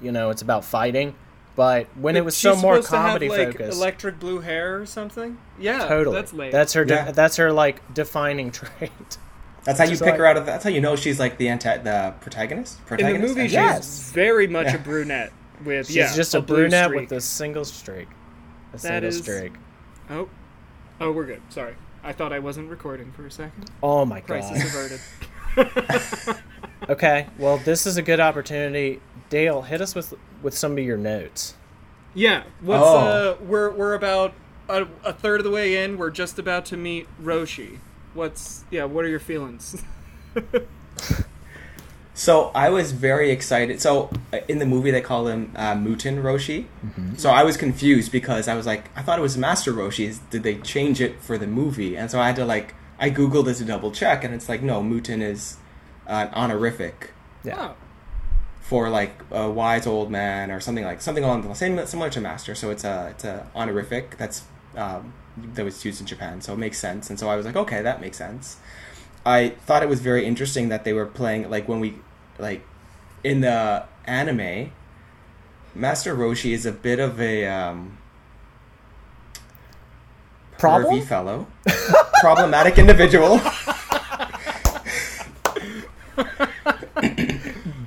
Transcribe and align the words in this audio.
you 0.00 0.12
know, 0.12 0.30
it's 0.30 0.42
about 0.42 0.64
fighting. 0.64 1.14
But 1.56 1.86
when 1.96 2.16
it 2.16 2.24
was 2.24 2.36
so 2.36 2.54
more 2.54 2.74
supposed 2.76 2.90
to 2.90 2.96
have, 2.98 3.06
comedy 3.06 3.28
like, 3.30 3.52
focused, 3.58 3.78
Electric 3.78 4.20
blue 4.20 4.40
hair 4.40 4.78
or 4.80 4.84
something. 4.86 5.38
Yeah, 5.58 5.86
totally, 5.88 6.16
That's 6.16 6.32
lame. 6.34 6.52
That's 6.52 6.72
her. 6.74 6.84
De- 6.84 6.94
Yeah. 6.94 7.10
That's 7.12 7.36
her 7.36 7.50
like 7.52 7.94
defining 7.94 8.50
trait. 8.52 8.90
That's 9.64 9.78
how 9.78 9.84
you 9.86 9.90
Just 9.92 10.02
pick 10.02 10.12
like- 10.12 10.18
her 10.20 10.26
out 10.26 10.36
of. 10.36 10.46
That's 10.46 10.62
how 10.64 10.70
you 10.70 10.80
know 10.80 10.96
she's 10.96 11.18
like 11.18 11.38
the 11.38 11.48
anti, 11.48 11.78
the 11.78 12.14
protagonist. 12.20 12.76
in 12.78 12.84
the 12.84 12.88
Protagonist. 12.88 13.22
movie. 13.36 13.42
She's 13.48 13.52
Yes. 13.54 14.12
very 14.12 14.46
much 14.46 14.66
Yeah. 14.68 14.76
a 14.76 14.78
brunette 14.78 15.32
with 15.64 15.86
She's 15.86 15.96
yeah, 15.96 16.14
just 16.14 16.34
a, 16.34 16.40
blue 16.40 16.56
brunette 16.56 16.86
streak. 16.86 17.00
with 17.10 17.12
a 17.18 17.20
single 17.20 17.64
streak. 17.64 18.08
A 18.72 18.72
That 18.72 18.80
single 18.80 19.08
is- 19.08 19.18
streak. 19.18 19.52
Oh, 20.10 20.28
oh, 21.00 21.12
we're 21.12 21.26
good. 21.26 21.42
Sorry, 21.48 21.74
I 22.04 22.12
thought 22.12 22.32
I 22.32 22.38
wasn't 22.38 22.70
recording 22.70 23.10
for 23.12 23.26
a 23.26 23.30
second. 23.30 23.70
Oh 23.82 24.04
my 24.04 24.20
Crisis 24.20 24.62
god. 24.62 25.00
averted. 25.56 26.42
Okay, 26.88 27.26
well 27.38 27.56
this 27.58 27.86
is 27.86 27.96
a 27.96 28.02
good 28.02 28.20
opportunity. 28.20 29.00
Dale, 29.30 29.62
hit 29.62 29.80
us 29.80 29.94
with 29.94 30.14
with 30.42 30.56
some 30.56 30.72
of 30.72 30.78
your 30.78 30.98
notes. 30.98 31.54
Yeah, 32.14 32.44
what's 32.60 32.82
Oh. 32.84 32.96
uh 32.98 33.36
we're 33.44 33.70
we're 33.70 33.94
about 33.94 34.34
a, 34.68 34.86
a 35.02 35.12
third 35.12 35.40
of 35.40 35.44
the 35.44 35.50
way 35.50 35.82
in. 35.82 35.96
We're 35.96 36.10
just 36.10 36.38
about 36.38 36.64
to 36.66 36.76
meet 36.76 37.08
Roshi. 37.20 37.78
What's 38.14 38.64
yeah? 38.70 38.84
What 38.84 39.04
are 39.04 39.08
your 39.08 39.18
feelings? 39.20 39.82
So 42.16 42.50
I 42.54 42.70
was 42.70 42.92
very 42.92 43.30
excited. 43.30 43.80
So 43.82 44.10
uh, 44.32 44.38
in 44.48 44.58
the 44.58 44.64
movie 44.64 44.90
they 44.90 45.02
call 45.02 45.28
him 45.28 45.52
uh, 45.54 45.74
Muten 45.74 46.22
Roshi. 46.22 46.64
So 47.18 47.28
I 47.28 47.44
was 47.44 47.58
confused 47.58 48.10
because 48.10 48.48
I 48.48 48.54
was 48.54 48.64
like, 48.66 48.88
I 48.96 49.02
thought 49.02 49.18
it 49.18 49.22
was 49.22 49.36
Master 49.36 49.70
Roshi. 49.72 50.18
Did 50.30 50.42
they 50.42 50.56
change 50.56 51.02
it 51.02 51.20
for 51.20 51.36
the 51.36 51.46
movie? 51.46 51.94
And 51.94 52.10
so 52.10 52.18
I 52.18 52.28
had 52.28 52.36
to 52.36 52.46
like, 52.46 52.74
I 52.98 53.10
googled 53.10 53.46
it 53.48 53.54
to 53.56 53.64
double 53.66 53.92
check, 53.92 54.24
and 54.24 54.34
it's 54.34 54.48
like, 54.48 54.62
no, 54.62 54.82
Muten 54.82 55.20
is 55.20 55.58
uh, 56.08 56.12
an 56.12 56.28
honorific 56.34 57.12
Yeah. 57.44 57.72
Oh, 57.72 57.74
for 58.62 58.88
like 58.88 59.20
a 59.30 59.48
wise 59.48 59.86
old 59.86 60.10
man 60.10 60.50
or 60.50 60.58
something 60.58 60.84
like 60.84 61.00
something 61.00 61.22
along 61.22 61.42
the 61.42 61.54
same 61.54 61.84
similar 61.86 62.10
to 62.10 62.20
Master. 62.20 62.54
So 62.54 62.70
it's 62.70 62.82
a 62.82 63.08
it's 63.10 63.24
a 63.24 63.46
honorific 63.54 64.16
that's 64.16 64.42
um, 64.74 65.12
that 65.54 65.64
was 65.64 65.84
used 65.84 66.00
in 66.00 66.06
Japan. 66.06 66.40
So 66.40 66.54
it 66.54 66.58
makes 66.58 66.78
sense. 66.78 67.10
And 67.10 67.18
so 67.20 67.28
I 67.28 67.36
was 67.36 67.44
like, 67.44 67.56
okay, 67.56 67.82
that 67.82 68.00
makes 68.00 68.16
sense. 68.16 68.56
I 69.26 69.50
thought 69.66 69.82
it 69.82 69.88
was 69.88 70.00
very 70.00 70.24
interesting 70.24 70.68
that 70.70 70.84
they 70.84 70.92
were 70.94 71.06
playing 71.06 71.50
like 71.50 71.68
when 71.68 71.80
we 71.80 71.98
like 72.38 72.66
in 73.24 73.40
the 73.40 73.84
anime. 74.04 74.72
Master 75.74 76.14
Roshi 76.16 76.52
is 76.52 76.64
a 76.64 76.72
bit 76.72 76.98
of 76.98 77.20
a 77.20 77.44
um, 77.46 77.98
Problem? 80.58 81.02
fellow, 81.02 81.46
problematic 82.22 82.78
individual. 82.78 83.38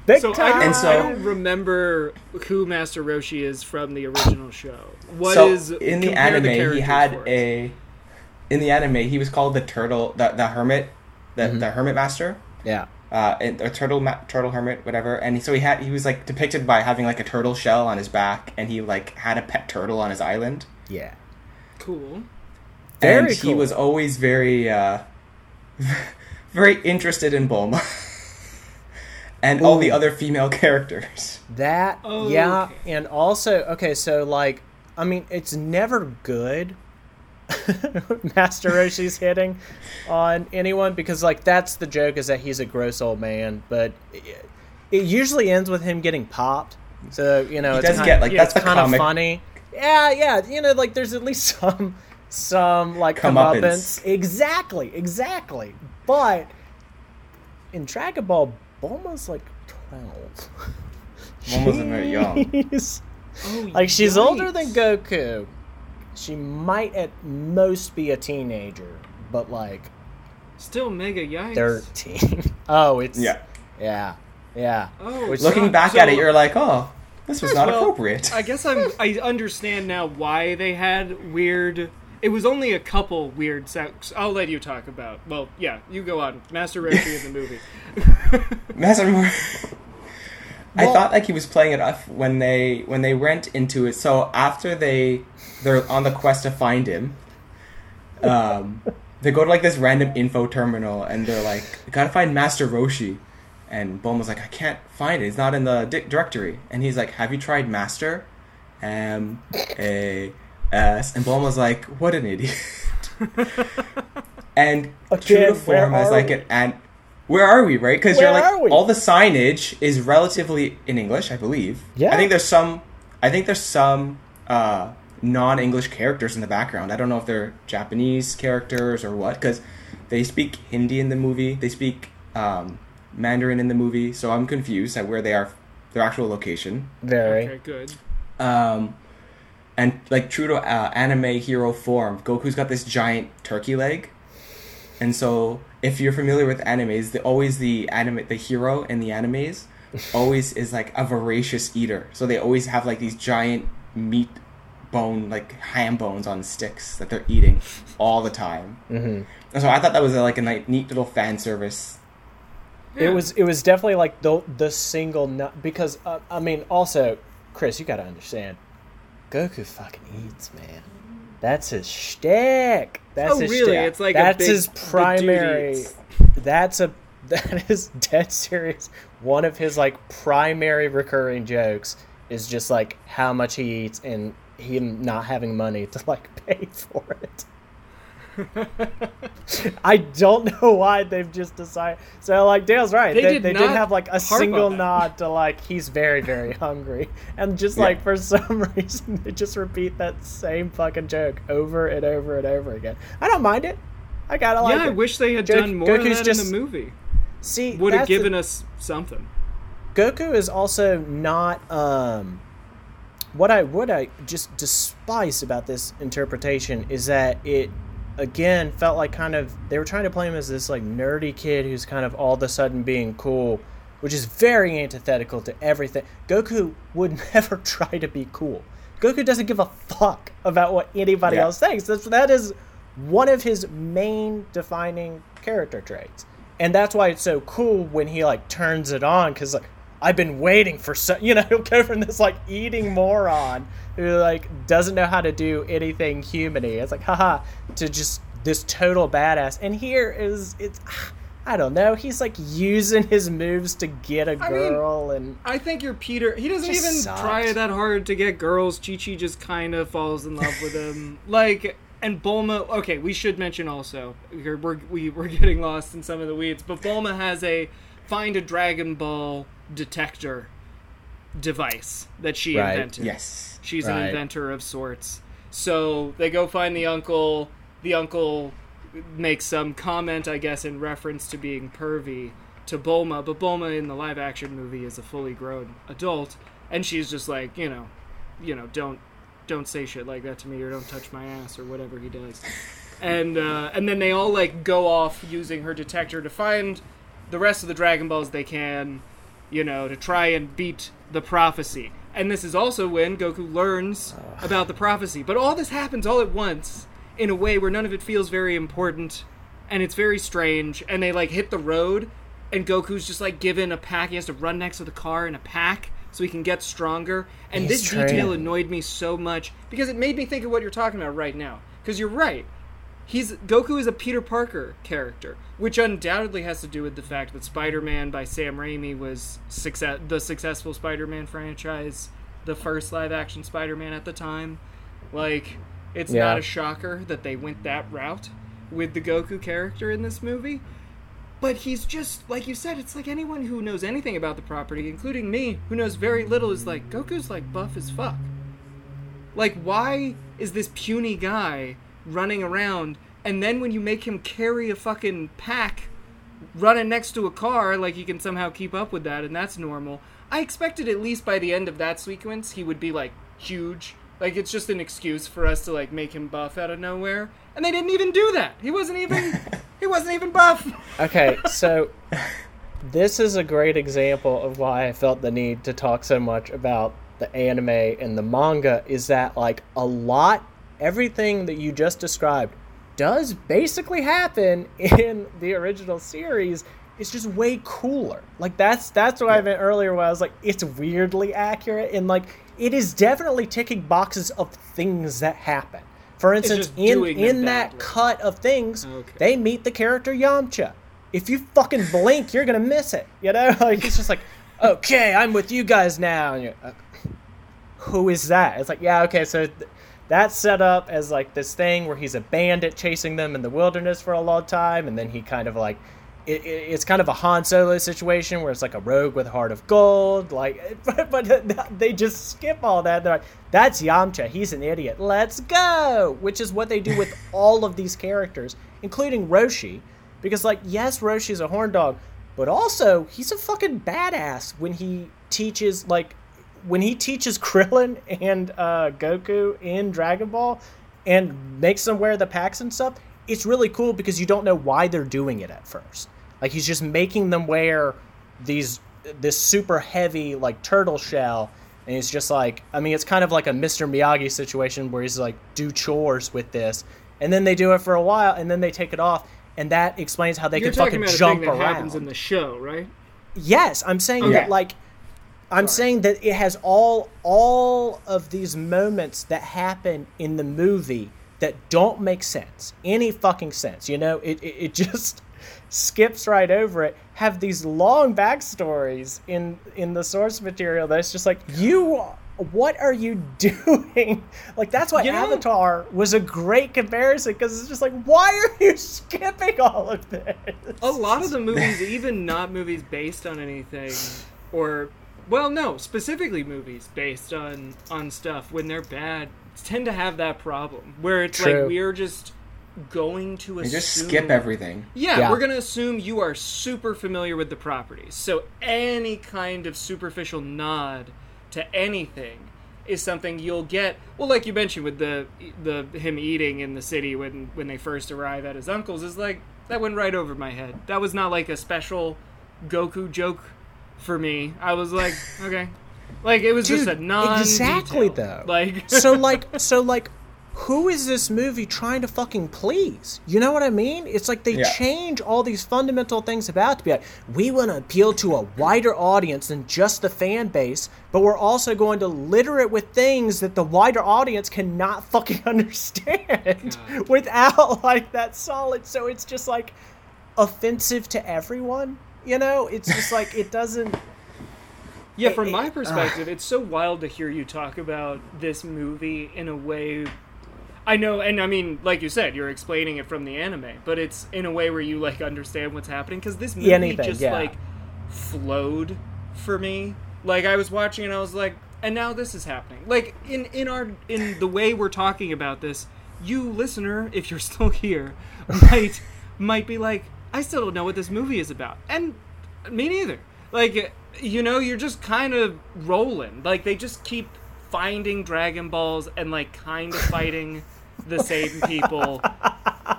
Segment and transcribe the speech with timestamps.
[0.05, 0.51] Big so I time.
[0.53, 2.13] don't, And so- I don't remember
[2.47, 4.79] who Master Roshi is from the original show.
[5.17, 6.35] What so is in the compare
[6.67, 7.71] anime he had a
[8.49, 10.89] in the anime he was called the turtle the, the hermit
[11.35, 11.59] the, Mm-hmm.
[11.59, 12.87] the hermit master yeah.
[13.11, 16.25] Uh and- a turtle ma- turtle hermit whatever and so he had he was like
[16.25, 19.41] depicted by having like a turtle shell on his back and he like had a
[19.41, 21.13] pet turtle on his island Yeah.
[21.79, 22.23] cool.
[23.01, 24.99] Very and he was always very uh
[26.51, 27.81] very interested in Bulma
[29.41, 32.91] and all the other female characters That Oh, yeah, okay.
[32.93, 34.61] and also okay, so like
[34.97, 36.75] I mean, it's never good.
[38.35, 39.57] Master Roshi's hitting
[40.07, 43.91] on anyone because like that's the joke is that he's a gross old man, but
[44.13, 44.45] it,
[44.91, 46.77] it usually ends with him getting popped.
[47.11, 48.97] So you know, He it's does kind, get, like, yeah, that's it's the kind of
[48.97, 49.41] funny.
[49.73, 50.45] Yeah, yeah.
[50.47, 51.95] You know, like there's at least some
[52.29, 53.61] some like Comeuppance.
[53.61, 54.05] comeuppance.
[54.05, 55.73] Exactly, exactly.
[56.05, 56.47] But
[57.73, 60.49] in Dragon Ball, Bulma's like twelve.
[61.47, 62.51] Bulma's very young.
[63.45, 65.47] Oh, Like she's older than Goku.
[66.19, 68.99] She might at most be a teenager,
[69.31, 69.81] but like
[70.57, 71.55] Still mega yikes.
[71.55, 72.43] thirteen.
[72.69, 73.37] oh, it's Yeah.
[73.79, 74.15] yeah,
[74.55, 74.89] yeah.
[74.99, 76.91] Oh, Which- Looking so- back so- at it, you're like, oh,
[77.27, 78.33] this was not well, appropriate.
[78.33, 78.91] I guess I'm.
[78.99, 81.89] I understand now why they had weird.
[82.21, 84.11] It was only a couple weird sex.
[84.17, 85.21] I'll let you talk about.
[85.27, 86.41] Well, yeah, you go on.
[86.51, 87.59] Master Roshi in the movie.
[88.75, 89.23] Master Mor-
[90.75, 93.85] I Well- thought like he was playing it off when they when they went into
[93.85, 93.93] it.
[93.93, 95.21] So after they
[95.63, 97.15] they're on the quest to find him,
[98.23, 98.81] um,
[99.21, 103.17] they go to like this random info terminal and they're like, "Gotta find Master Roshi,"
[103.69, 105.27] and Bulma's like, "I can't find it.
[105.27, 108.25] It's not in the di- directory." And he's like, "Have you tried Master?"
[108.81, 109.41] M
[109.77, 110.31] A
[110.71, 112.55] S, and Bulma's like, "What an idiot."
[114.55, 114.91] and
[115.21, 116.33] true to form as are like we?
[116.33, 116.73] an and
[117.27, 121.37] where are we right because you're like all the signage is relatively in english i
[121.37, 122.13] believe Yeah.
[122.13, 122.81] i think there's some
[123.21, 124.91] i think there's some uh
[125.21, 129.61] non-english characters in the background i don't know if they're japanese characters or what because
[130.09, 132.79] they speak hindi in the movie they speak um,
[133.13, 135.51] mandarin in the movie so i'm confused at where they are
[135.93, 137.47] their actual location Very.
[137.47, 137.93] Okay, good.
[138.39, 138.95] um,
[139.75, 144.09] and like true to uh, anime hero form, Goku's got this giant turkey leg,
[144.99, 149.09] and so if you're familiar with animes, the always the anime the hero in the
[149.09, 149.63] animes
[150.13, 152.07] always is like a voracious eater.
[152.11, 154.29] So they always have like these giant meat
[154.91, 157.61] bone like ham bones on sticks that they're eating
[157.97, 158.77] all the time.
[158.87, 159.21] hmm
[159.53, 161.97] And so I thought that was like a ni- neat little fan service.
[162.95, 167.17] It was it was definitely like the the single nut because uh, I mean also
[167.53, 168.57] Chris you got to understand
[169.31, 170.83] Goku fucking eats man
[171.39, 173.71] that's his shtick that's Oh, his really?
[173.73, 173.87] shtick.
[173.87, 175.85] It's like a that's big- his primary
[176.35, 176.91] that's a
[177.29, 178.89] that is dead serious
[179.21, 181.95] one of his like primary recurring jokes
[182.29, 186.67] is just like how much he eats and him not having money to like pay
[186.71, 187.45] for it
[189.83, 191.99] I don't know why they've just decided.
[192.21, 193.13] So, like Dale's right.
[193.13, 196.53] They They, did they didn't have like a single nod to like he's very very
[196.53, 197.83] hungry, and just Yeah.
[197.83, 202.45] like for some reason they just repeat that same fucking joke over and over and
[202.47, 202.95] over again.
[203.19, 203.77] I don't mind it.
[204.29, 204.95] I gotta like yeah, I it.
[204.95, 206.93] wish they had done more of Goku's that just- in the movie.
[207.41, 209.27] See, Would have the- given us something.
[209.95, 212.39] Goku is also not um
[213.33, 217.69] what I what I just despise about this interpretation is that it
[218.17, 221.35] again felt like kind of they were trying to play him as this like nerdy
[221.35, 223.59] kid who's kind of all of a sudden being cool,
[224.01, 226.03] which is very antithetical to everything.
[226.27, 228.63] Goku would never try to be cool.
[228.99, 231.43] Goku doesn't give a fuck about what anybody Yeah.
[231.43, 231.85] else thinks.
[231.85, 232.53] That's that is
[232.95, 236.25] one of his main defining character traits.
[236.59, 239.69] And that's why it's so cool when he like turns it on cuz like
[240.01, 244.17] I've been waiting for so you know he'll go from this like eating moron who
[244.17, 246.81] like doesn't know how to do anything humany.
[246.81, 247.43] It's like haha
[247.75, 249.59] to just this total badass.
[249.61, 250.79] And here is it's
[251.45, 251.95] I don't know.
[251.95, 255.93] He's like using his moves to get a I mean, girl and I think you're
[255.93, 256.35] Peter.
[256.35, 257.21] He doesn't even sucked.
[257.21, 258.79] try that hard to get girls.
[258.79, 261.17] Chi Chi just kind of falls in love with him.
[261.27, 262.67] Like, and Bulma.
[262.69, 264.79] Okay, we should mention also we're we're,
[265.11, 267.69] we're getting lost in some of the weeds, but Bulma has a
[268.09, 270.47] find a Dragon Ball detector
[271.39, 272.71] device that she Right.
[272.73, 273.05] invented.
[273.05, 273.59] Yes.
[273.61, 275.21] She's an inventor of sorts.
[275.51, 277.49] So they go find the uncle.
[277.83, 278.51] The uncle
[279.15, 282.31] makes some comment, I guess, in reference to being pervy
[282.65, 283.23] to Bulma.
[283.23, 286.35] But Bulma in the live action movie is a fully grown adult,
[286.71, 287.87] and she's just like, you know,
[288.41, 288.99] you know, don't
[289.45, 292.09] don't say shit like that to me, or don't touch my ass, or whatever he
[292.09, 292.41] does.
[293.01, 296.81] And uh, and then they all like go off using her detector to find
[297.31, 299.01] the rest of the Dragon Balls they can,
[299.49, 301.91] you know, to try and beat the prophecy.
[302.13, 305.23] And this is also when Goku learns about the prophecy.
[305.23, 308.29] But all this happens all at once in a way where none of it feels
[308.29, 309.23] very important
[309.69, 310.83] and it's very strange.
[310.89, 312.09] And they like hit the road
[312.51, 314.09] and Goku's just like given a pack.
[314.09, 316.63] He has to run next to the car in a pack so he can get
[316.63, 317.27] stronger.
[317.51, 320.63] And He's this detail annoyed me so much because it made me think of what
[320.63, 321.61] you're talking about right now.
[321.81, 322.45] Because you're right
[323.09, 327.33] he's Goku is a Peter Parker character, which undoubtedly has to do with the fact
[327.33, 332.09] that Spider-Man by Sam Raimi was success the successful Spider-Man franchise,
[332.45, 334.59] the first live-action Spider-Man at the time.
[335.11, 335.57] Like,
[335.95, 336.25] it's Yeah.
[336.25, 338.29] not a shocker that they went that route
[338.71, 340.61] with the Goku character in this movie.
[341.41, 342.77] but he's just like you said.
[342.77, 346.51] It's like anyone who knows anything about the property, including me, who knows very little,
[346.51, 348.17] is like Goku's like buff as fuck.
[349.37, 354.69] Like, why is this puny guy running around, and then when you make him carry
[354.69, 355.89] a fucking pack,
[356.55, 359.57] running next to a car, like he can somehow keep up with that, and that's
[359.57, 360.01] normal.
[360.31, 363.95] I expected at least by the end of that sequence he would be like huge.
[364.19, 367.29] Like it's just an excuse for us to like make him buff out of nowhere,
[367.55, 368.53] and they didn't even do that.
[368.61, 369.39] He wasn't even
[369.79, 370.67] he wasn't even buff.
[370.99, 371.89] Okay, so
[372.91, 376.49] this is a great example of why I felt the need to talk so much
[376.49, 380.43] about the anime and the manga is that like a lot
[380.79, 382.53] everything that you just described
[382.95, 386.63] does basically happen in the original series
[386.97, 390.33] it's just way cooler like that's that's what i meant earlier when i was like
[390.43, 392.23] it's weirdly accurate and like
[392.57, 395.81] it is definitely ticking boxes of things that happen
[396.17, 397.79] for instance in in that badly.
[397.79, 399.13] cut of things Okay.
[399.17, 400.73] they meet the character yamcha
[401.13, 404.19] if you fucking blink you're gonna miss it you know like it's just like
[404.61, 406.71] okay i'm with you guys now and you're uh,
[407.83, 408.59] who is that?
[408.59, 409.69] It's like, yeah, okay, so th-
[410.09, 413.49] that's set up as like this thing where he's a bandit chasing them in the
[413.49, 415.77] wilderness for a long time, and then he kind of like,
[416.25, 419.27] it, it, it's kind of a Han Solo situation where it's like a rogue with
[419.27, 423.03] a heart of gold, like, but, but they just skip all that.
[423.03, 427.15] They're like, that's Yamcha, he's an idiot, let's go, which is what they do with
[427.31, 429.79] all of these characters, including Roshi,
[430.21, 431.97] because like, yes, Roshi's a horn dog,
[432.35, 436.15] but also he's a fucking badass when he teaches like
[436.67, 440.59] when he teaches Krillin and uh, Goku in Dragon Ball
[441.05, 442.95] and makes them wear the packs and stuff,
[443.27, 446.09] it's really cool because you don't know why they're doing it at first.
[446.41, 447.95] Like he's just making them wear
[448.45, 448.79] these
[449.21, 451.49] this super heavy like turtle shell,
[451.87, 453.89] and he's just like, I mean, it's kind of like a Mr.
[453.89, 456.83] Miyagi situation where he's like, do chores with this,
[457.21, 459.71] and then they do it for a while, and then they take it off, and
[459.71, 461.75] that explains how they You're can fucking about a jump thing that around.
[461.75, 462.87] happens in the show, right?
[463.35, 464.33] Yes, I'm saying Okay.
[464.33, 464.73] that like
[465.51, 471.11] I'm saying that it has all all of these moments that happen in the movie
[471.39, 472.73] that don't make sense.
[472.85, 473.89] Any fucking sense.
[473.89, 475.21] You know, it it, it just
[475.69, 476.95] skips right over it.
[477.15, 482.03] Have these long backstories in in the source material that's just like you
[482.51, 484.23] what are you doing?
[484.55, 488.29] Like that's why You know- Avatar was a great comparison because it's just like why
[488.33, 490.35] are you skipping all of this?
[490.81, 493.91] A lot of the movies, even not movies based on anything,
[494.53, 494.89] or
[495.29, 499.29] well, no, specifically movies based on on stuff when they're bad,
[499.63, 501.61] tend to have that problem where it's True.
[501.61, 502.33] like we're just
[502.89, 504.85] going to assume just skip everything.
[504.93, 505.31] Yeah, Yeah.
[505.31, 508.15] we're gonna assume you are super familiar with the properties.
[508.15, 511.11] So any kind of superficial nod
[511.51, 512.39] to anything
[512.85, 513.97] is something you'll get.
[514.17, 515.27] Well, like you mentioned with the
[515.61, 519.17] the him eating in the city when when they first arrive at his uncle's is
[519.17, 520.79] like that went right over my head.
[520.87, 522.17] That was not like a special
[522.67, 523.43] Goku joke
[523.99, 524.53] for me.
[524.59, 525.69] I was like, okay.
[526.23, 528.43] Like it was just a Dude, non exactly though.
[528.47, 530.09] Like so like so like
[530.53, 533.21] who is this movie trying to fucking please?
[533.25, 534.05] You know what I mean?
[534.07, 534.69] It's like they Yeah.
[534.73, 538.41] change all these fundamental things about to be like, we want to appeal to a
[538.57, 542.89] wider audience than just the fan base, but we're also going to litter it with
[542.89, 546.77] things that the wider audience cannot fucking understand
[547.07, 548.85] without like that solid.
[548.85, 549.71] So it's just like
[550.37, 551.97] offensive to everyone.
[552.25, 553.95] You know, it's just like it doesn't.
[555.17, 559.49] Yeah, from my perspective, it's so wild to hear you talk about this movie in
[559.49, 560.07] a way.
[560.87, 563.99] I know, and I mean, like you said, you're explaining it from the anime, but
[563.99, 567.19] it's in a way where you like understand what's happening because this movie Anything, just
[567.19, 567.33] yeah.
[567.33, 567.55] like
[568.07, 568.95] flowed
[569.33, 569.95] for me.
[570.23, 572.83] Like I was watching and I was like, and now this is happening.
[572.87, 575.87] Like in in our in the way we're talking about this,
[576.23, 578.13] you listener, if you're still here,
[578.71, 579.01] might
[579.37, 582.13] might be like, I still don't know what this movie is about, and
[582.69, 583.19] me neither.
[583.51, 586.43] Like you know, you're just kind of rolling.
[586.43, 587.29] Like they just keep
[587.69, 590.63] finding Dragon Balls and like kind of fighting
[591.07, 592.21] the same people.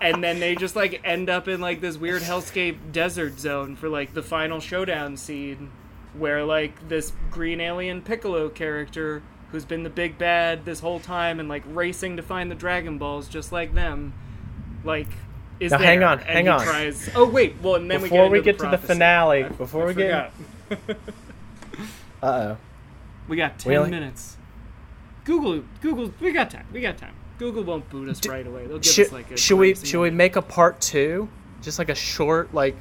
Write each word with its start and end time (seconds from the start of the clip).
And 0.01 0.23
then 0.23 0.41
they 0.41 0.55
just 0.55 0.77
like 0.77 1.01
end 1.05 1.29
up 1.29 1.49
in 1.49 1.61
like 1.61 1.81
this 1.81 1.97
weird 1.97 2.23
hellscape 2.23 2.93
desert 2.93 3.39
zone 3.39 3.77
for 3.77 3.89
like 3.89 4.15
the 4.15 4.23
final 4.23 4.61
showdown 4.61 5.17
scene 5.17 5.71
where 6.15 6.45
like 6.45 6.89
this 6.89 7.13
green 7.31 7.61
alien 7.61 8.03
Piccolo 8.03 8.49
character 8.49 9.23
who's 9.51 9.65
been 9.65 9.83
the 9.83 9.91
big 9.91 10.17
bad 10.17 10.65
this 10.65 10.81
whole 10.81 11.01
time 11.01 11.41
and 11.41 11.49
like 11.49 11.63
racing 11.67 12.17
to 12.17 12.23
find 12.23 12.51
the 12.51 12.55
Dragon 12.55 12.99
Balls 12.99 13.29
just 13.29 13.53
like 13.53 13.75
them 13.75 14.13
like 14.85 15.09
is 15.61 15.71
Now, 15.73 15.79
there. 15.79 15.87
hang 15.87 16.03
on, 16.03 16.19
hang 16.21 16.49
on. 16.49 16.63
tries 16.65 17.11
oh 17.15 17.29
wait 17.29 17.57
well 17.63 17.77
and 17.77 17.91
then 17.91 18.01
Before 18.03 18.25
we 18.29 18.39
we 18.39 18.45
get, 18.45 18.59
get 18.59 18.65
into 18.67 18.77
to 18.77 18.81
the 18.81 18.87
finale, 18.87 19.45
I- 19.45 19.49
before 19.51 19.85
I 19.85 19.87
we 19.87 19.95
get- 19.95 20.33
Uh 22.23 22.27
oh. 22.27 22.57
We 23.29 23.37
got 23.37 23.59
ten 23.59 23.71
Really? 23.71 23.91
minutes. 23.91 24.37
Google, 25.25 25.63
Google, 25.81 26.13
we 26.21 26.33
got 26.33 26.51
time. 26.51 26.67
We 26.73 26.81
got 26.81 26.99
time. 26.99 27.15
Google 27.39 27.63
won't 27.63 27.89
boot 27.89 28.09
us 28.09 28.27
right 28.27 28.47
away. 28.47 28.67
They'll 28.67 28.79
give 28.79 28.93
Should, 28.93 29.07
us 29.07 29.13
like 29.13 29.31
a. 29.31 29.37
should 29.37 29.57
we 29.59 29.75
should 29.75 30.01
we 30.01 30.11
make 30.11 30.37
a 30.37 30.43
part 30.43 30.81
two? 30.81 31.29
Just 31.63 31.79
like 31.79 31.89
a 31.89 31.95
short 31.95 32.53
like. 32.53 32.77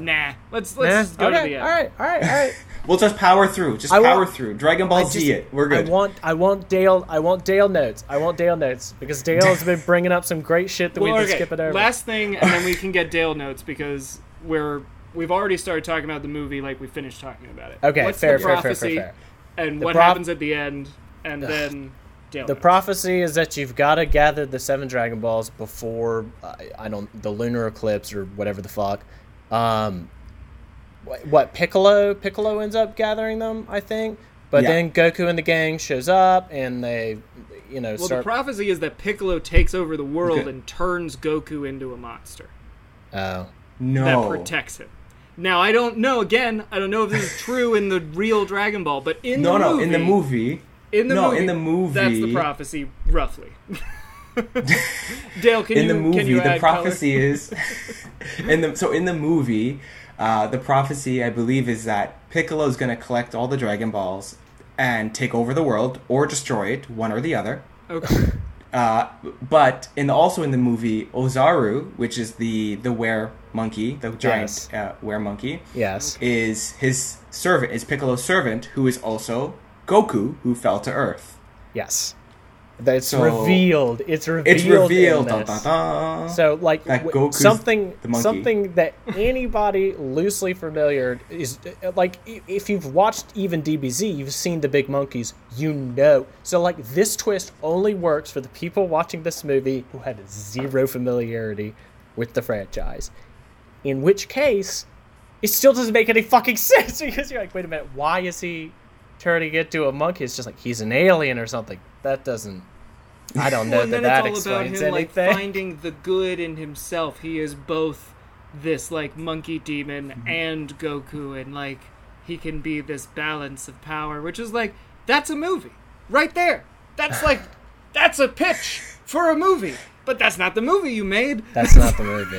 Nah. 0.00 0.32
Let's 0.50 0.76
let's 0.76 0.94
Nah? 0.94 1.02
just 1.02 1.18
go 1.18 1.26
okay, 1.28 1.36
to 1.42 1.48
the 1.48 1.54
end. 1.56 1.62
all 1.62 1.68
right, 1.68 1.92
all 1.98 2.06
right, 2.06 2.22
all 2.22 2.28
right. 2.28 2.54
We'll 2.86 2.96
just 2.96 3.16
power 3.18 3.46
through. 3.46 3.76
Just 3.78 3.92
I 3.92 4.00
power 4.02 4.20
want- 4.20 4.30
through. 4.30 4.54
Dragon 4.54 4.88
Ball 4.88 4.98
I 5.00 5.04
Z 5.04 5.18
just- 5.18 5.30
it. 5.30 5.48
We're 5.52 5.68
good. 5.68 5.86
I 5.88 5.90
want 5.90 6.14
I 6.22 6.32
want 6.34 6.68
Dale 6.70 7.04
I 7.08 7.18
want 7.18 7.44
Dale 7.44 7.68
notes. 7.68 8.02
I 8.08 8.16
want 8.16 8.38
Dale 8.38 8.56
notes 8.56 8.94
because 8.98 9.22
Dale 9.22 9.44
has 9.44 9.62
been 9.62 9.82
bringing 9.84 10.10
up 10.10 10.24
some 10.24 10.40
great 10.40 10.70
shit 10.70 10.94
that 10.94 11.00
Well, 11.02 11.12
we've 11.12 11.20
been 11.22 11.28
okay. 11.28 11.36
skipping 11.36 11.60
over. 11.60 11.74
Last 11.74 12.06
thing, 12.06 12.36
and 12.36 12.50
then 12.50 12.64
we 12.64 12.74
can 12.74 12.90
get 12.92 13.10
Dale 13.10 13.34
notes 13.34 13.62
because 13.62 14.20
we're 14.42 14.82
we've 15.14 15.30
already 15.30 15.58
started 15.58 15.84
talking 15.84 16.04
about 16.06 16.22
the 16.22 16.28
movie 16.28 16.62
like 16.62 16.80
we 16.80 16.86
finished 16.86 17.20
talking 17.20 17.50
about 17.50 17.72
it. 17.72 17.78
Okay, 17.82 18.04
What's 18.04 18.18
fair, 18.20 18.38
the 18.38 18.44
fair, 18.44 18.46
fair, 18.46 18.56
fair, 18.56 18.62
prophecy 18.62 18.96
fair. 18.96 19.14
and 19.58 19.82
The 19.82 19.84
what 19.84 19.94
prof- 19.94 20.04
happens 20.04 20.28
at 20.30 20.38
the 20.38 20.54
end, 20.54 20.88
and 21.24 21.42
then 21.42 21.90
Dale 22.30 22.46
The 22.46 22.54
knows. 22.54 22.62
prophecy 22.62 23.20
is 23.20 23.34
that 23.34 23.54
you've 23.58 23.74
got 23.76 23.96
to 23.96 24.06
gather 24.06 24.46
the 24.46 24.58
seven 24.58 24.88
Dragon 24.88 25.20
Balls 25.20 25.50
before 25.50 26.24
I, 26.42 26.70
I 26.78 26.88
don't 26.88 27.10
the 27.22 27.30
lunar 27.30 27.66
eclipse 27.66 28.14
or 28.14 28.24
whatever 28.24 28.62
the 28.62 28.68
fuck. 28.70 29.04
Um, 29.50 30.10
what, 31.04 31.26
what 31.26 31.54
Piccolo? 31.54 32.14
Piccolo 32.14 32.58
ends 32.58 32.76
up 32.76 32.96
gathering 32.96 33.38
them, 33.38 33.66
I 33.68 33.80
think. 33.80 34.18
But 34.50 34.62
Yeah. 34.62 34.70
then 34.70 34.90
Goku 34.92 35.28
and 35.28 35.36
the 35.38 35.42
gang 35.42 35.78
shows 35.78 36.08
up 36.08 36.48
and 36.50 36.82
they, 36.82 37.18
you 37.70 37.80
know, 37.80 37.90
Well, 37.96 38.06
start. 38.06 38.20
the 38.20 38.24
prophecy 38.30 38.70
is 38.70 38.80
that 38.80 38.96
Piccolo 38.98 39.38
takes 39.38 39.74
over 39.74 39.96
the 39.96 40.04
world 40.04 40.40
Okay. 40.40 40.48
and 40.50 40.66
turns 40.66 41.16
Goku 41.16 41.68
into 41.68 41.92
a 41.92 41.96
monster 41.96 42.48
oh, 43.12 43.46
No. 43.78 44.04
that 44.04 44.28
protects 44.28 44.78
him. 44.78 44.88
Now 45.36 45.60
I 45.60 45.70
don't 45.70 45.98
know. 45.98 46.20
Again, 46.20 46.64
I 46.70 46.78
don't 46.78 46.90
know 46.90 47.04
if 47.04 47.10
this 47.10 47.24
is 47.34 47.40
true 47.40 47.74
in 47.74 47.90
the 47.90 48.00
real 48.00 48.44
Dragon 48.44 48.82
Ball, 48.84 49.00
but 49.02 49.18
in 49.22 49.42
no, 49.42 49.52
the 49.52 49.58
no. 49.58 49.70
movie, 49.74 49.82
In 49.84 49.92
the 49.92 49.98
movie, 49.98 50.62
in 50.92 51.08
the 51.08 51.14
no, 51.14 51.22
movie, 51.28 51.36
in 51.38 51.46
the 51.46 51.54
movie, 51.54 51.94
that's 51.94 52.14
the 52.20 52.32
prophecy, 52.32 52.90
roughly. 53.06 53.52
Dale, 55.40 55.62
can 55.62 55.76
in 55.78 55.82
you 55.86 55.92
the 55.92 55.98
movie, 56.00 56.18
can 56.18 56.26
you 56.26 56.40
the 56.40 56.52
add 56.54 56.60
prophecy 56.60 57.12
color? 57.14 57.24
is 57.24 57.52
in 58.48 58.60
the 58.60 58.76
so 58.76 58.92
in 58.92 59.04
the 59.04 59.14
movie, 59.14 59.80
uh, 60.18 60.46
the 60.46 60.58
prophecy 60.58 61.22
I 61.22 61.30
believe 61.30 61.68
is 61.68 61.84
that 61.84 62.28
Piccolo 62.30 62.66
is 62.66 62.76
going 62.76 62.94
to 62.96 63.02
collect 63.02 63.34
all 63.34 63.48
the 63.48 63.56
Dragon 63.56 63.90
Balls 63.90 64.36
and 64.76 65.14
take 65.14 65.34
over 65.34 65.52
the 65.54 65.62
world 65.62 66.00
or 66.08 66.26
destroy 66.26 66.68
it, 66.72 66.88
one 66.90 67.12
or 67.12 67.20
the 67.20 67.34
other. 67.34 67.62
Okay. 67.90 68.14
Uh, 68.70 69.08
but 69.40 69.88
in 69.96 70.08
the, 70.08 70.12
also 70.14 70.42
in 70.42 70.50
the 70.50 70.58
movie, 70.58 71.06
Ozaru, 71.14 71.90
which 71.96 72.18
is 72.18 72.32
the 72.34 72.74
the 72.74 72.92
were 72.92 73.30
monkey, 73.54 73.94
the 73.94 74.10
giant 74.10 74.68
Yes. 74.70 74.74
uh, 74.74 74.94
were 75.00 75.18
monkey, 75.18 75.62
yes. 75.74 76.18
is 76.20 76.72
his 76.72 77.16
servant, 77.30 77.72
is 77.72 77.82
Piccolo's 77.84 78.22
servant, 78.22 78.66
who 78.74 78.86
is 78.86 78.98
also 78.98 79.54
Goku, 79.86 80.36
who 80.42 80.54
fell 80.54 80.80
to 80.80 80.92
Earth. 80.92 81.38
Yes. 81.72 82.14
It's 82.86 83.08
So- 83.08 83.22
revealed. 83.22 84.02
It's 84.06 84.28
revealed. 84.28 84.46
It's 84.56 84.64
revealed. 84.64 85.26
this. 85.28 85.48
dun, 85.48 85.62
dun. 85.64 86.28
So 86.28 86.58
like 86.60 86.84
w- 86.84 87.32
something 87.32 87.94
something 88.14 88.72
that 88.74 88.94
anybody 89.16 89.94
loosely 89.94 90.54
familiar 90.54 91.18
is 91.28 91.58
like 91.96 92.18
if 92.46 92.70
you've 92.70 92.94
watched 92.94 93.26
even 93.34 93.62
DBZ, 93.62 94.16
you've 94.16 94.32
seen 94.32 94.60
the 94.60 94.68
big 94.68 94.88
monkeys, 94.88 95.34
you 95.56 95.72
know. 95.72 96.26
So 96.44 96.60
like 96.60 96.76
this 96.94 97.16
twist 97.16 97.52
only 97.62 97.94
works 97.94 98.30
for 98.30 98.40
the 98.40 98.48
people 98.50 98.86
watching 98.86 99.22
this 99.24 99.42
movie 99.42 99.84
who 99.92 99.98
had 99.98 100.28
zero 100.30 100.86
familiarity 100.86 101.74
with 102.14 102.34
the 102.34 102.42
franchise. 102.42 103.10
In 103.84 104.02
which 104.02 104.28
case, 104.28 104.86
it 105.42 105.48
still 105.48 105.72
doesn't 105.72 105.92
make 105.92 106.08
any 106.08 106.22
fucking 106.22 106.56
sense 106.72 107.00
because 107.00 107.30
you're 107.30 107.40
like, 107.40 107.54
wait 107.54 107.64
a 107.64 107.68
minute, 107.68 107.88
why 107.94 108.20
is 108.20 108.40
he 108.40 108.72
turning 109.18 109.54
into 109.54 109.86
a 109.86 109.92
monkey? 109.92 110.22
It's 110.24 110.36
just 110.36 110.46
like 110.46 110.58
he's 110.58 110.80
an 110.80 110.92
alien 110.92 111.38
or 111.40 111.46
something. 111.46 111.80
That 112.08 112.24
doesn't. 112.24 112.62
I 113.38 113.50
don't 113.50 113.68
know 113.70 113.78
Well, 113.86 113.86
that 113.88 114.24
it's 114.24 114.46
all 114.46 114.54
about 114.54 114.66
explains 114.66 114.80
him 114.80 114.94
anything. 114.94 115.24
like 115.26 115.34
finding 115.34 115.76
the 115.78 115.90
good 115.90 116.40
in 116.40 116.56
himself. 116.56 117.20
He 117.20 117.38
is 117.38 117.54
both 117.54 118.14
this 118.54 118.90
like 118.90 119.14
monkey 119.16 119.58
demon 119.58 120.08
Mm-hmm. 120.08 120.28
and 120.28 120.78
Goku, 120.78 121.38
and 121.38 121.54
like 121.54 121.80
he 122.26 122.38
can 122.38 122.60
be 122.62 122.80
this 122.80 123.04
balance 123.06 123.68
of 123.68 123.80
power, 123.82 124.22
which 124.22 124.38
is 124.38 124.52
like 124.54 124.72
that's 125.04 125.28
a 125.28 125.36
movie 125.36 125.72
right 126.08 126.34
there. 126.34 126.64
That's 126.96 127.22
like 127.22 127.42
that's 127.92 128.18
a 128.18 128.28
pitch 128.28 128.80
for 129.04 129.30
a 129.30 129.36
movie, 129.36 129.74
but 130.06 130.18
that's 130.18 130.38
not 130.38 130.54
the 130.54 130.62
movie 130.62 130.92
you 130.94 131.04
made. 131.04 131.42
That's 131.52 131.76
not 131.76 131.98
the 131.98 132.04
movie. 132.14 132.38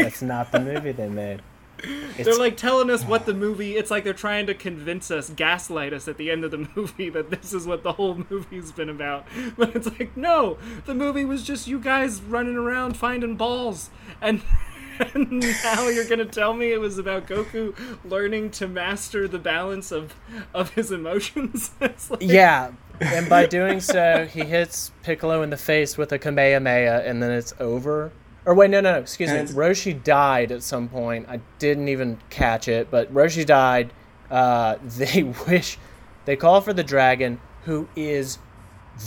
That's 0.00 0.22
not 0.22 0.52
the 0.52 0.60
movie 0.60 0.92
they 0.92 1.08
made. 1.08 1.42
It's, 1.82 2.24
They're 2.24 2.38
like 2.38 2.56
telling 2.56 2.90
us 2.90 3.04
what 3.04 3.26
the 3.26 3.34
movie. 3.34 3.76
It's 3.76 3.90
like 3.90 4.04
they're 4.04 4.12
trying 4.14 4.46
to 4.46 4.54
convince 4.54 5.10
us, 5.10 5.30
gaslight 5.30 5.92
us 5.92 6.08
at 6.08 6.16
the 6.16 6.30
end 6.30 6.44
of 6.44 6.50
the 6.50 6.68
movie 6.76 7.10
that 7.10 7.30
this 7.30 7.52
is 7.52 7.66
what 7.66 7.82
the 7.82 7.92
whole 7.92 8.24
movie's 8.30 8.72
been 8.72 8.88
about. 8.88 9.26
But 9.56 9.74
it's 9.76 9.86
like, 9.98 10.16
no, 10.16 10.58
the 10.86 10.94
movie 10.94 11.24
was 11.24 11.42
just 11.42 11.66
you 11.68 11.78
guys 11.78 12.20
running 12.22 12.56
around 12.56 12.96
finding 12.96 13.36
balls, 13.36 13.90
and, 14.20 14.42
and 15.14 15.40
now 15.62 15.88
you're 15.88 16.08
gonna 16.08 16.24
tell 16.24 16.54
me 16.54 16.72
it 16.72 16.80
was 16.80 16.98
about 16.98 17.26
Goku 17.26 17.74
learning 18.04 18.50
to 18.52 18.66
master 18.68 19.28
the 19.28 19.38
balance 19.38 19.92
of 19.92 20.14
of 20.54 20.70
his 20.70 20.90
emotions. 20.92 21.70
Like- 21.80 22.20
yeah, 22.20 22.72
and 23.00 23.28
by 23.28 23.46
doing 23.46 23.80
so, 23.80 24.26
he 24.26 24.40
hits 24.40 24.90
Piccolo 25.02 25.42
in 25.42 25.50
the 25.50 25.56
face 25.56 25.96
with 25.98 26.12
a 26.12 26.18
Kamehameha, 26.18 27.02
and 27.06 27.22
then 27.22 27.30
it's 27.30 27.54
over. 27.60 28.12
Or 28.46 28.54
wait, 28.54 28.70
no, 28.70 28.80
no, 28.80 28.92
no, 28.92 28.98
excuse 28.98 29.28
me. 29.30 29.36
And 29.38 29.48
it's- 29.50 29.56
Roshi 29.58 30.02
died 30.02 30.52
at 30.52 30.62
some 30.62 30.88
point. 30.88 31.26
I 31.28 31.40
didn't 31.58 31.88
even 31.88 32.18
catch 32.30 32.68
it, 32.68 32.90
but 32.90 33.12
Roshi 33.12 33.44
died. 33.44 33.92
Uh, 34.30 34.76
they 34.84 35.24
wish, 35.48 35.78
they 36.24 36.36
call 36.36 36.60
for 36.60 36.72
the 36.72 36.84
dragon, 36.84 37.40
who 37.64 37.88
is 37.96 38.38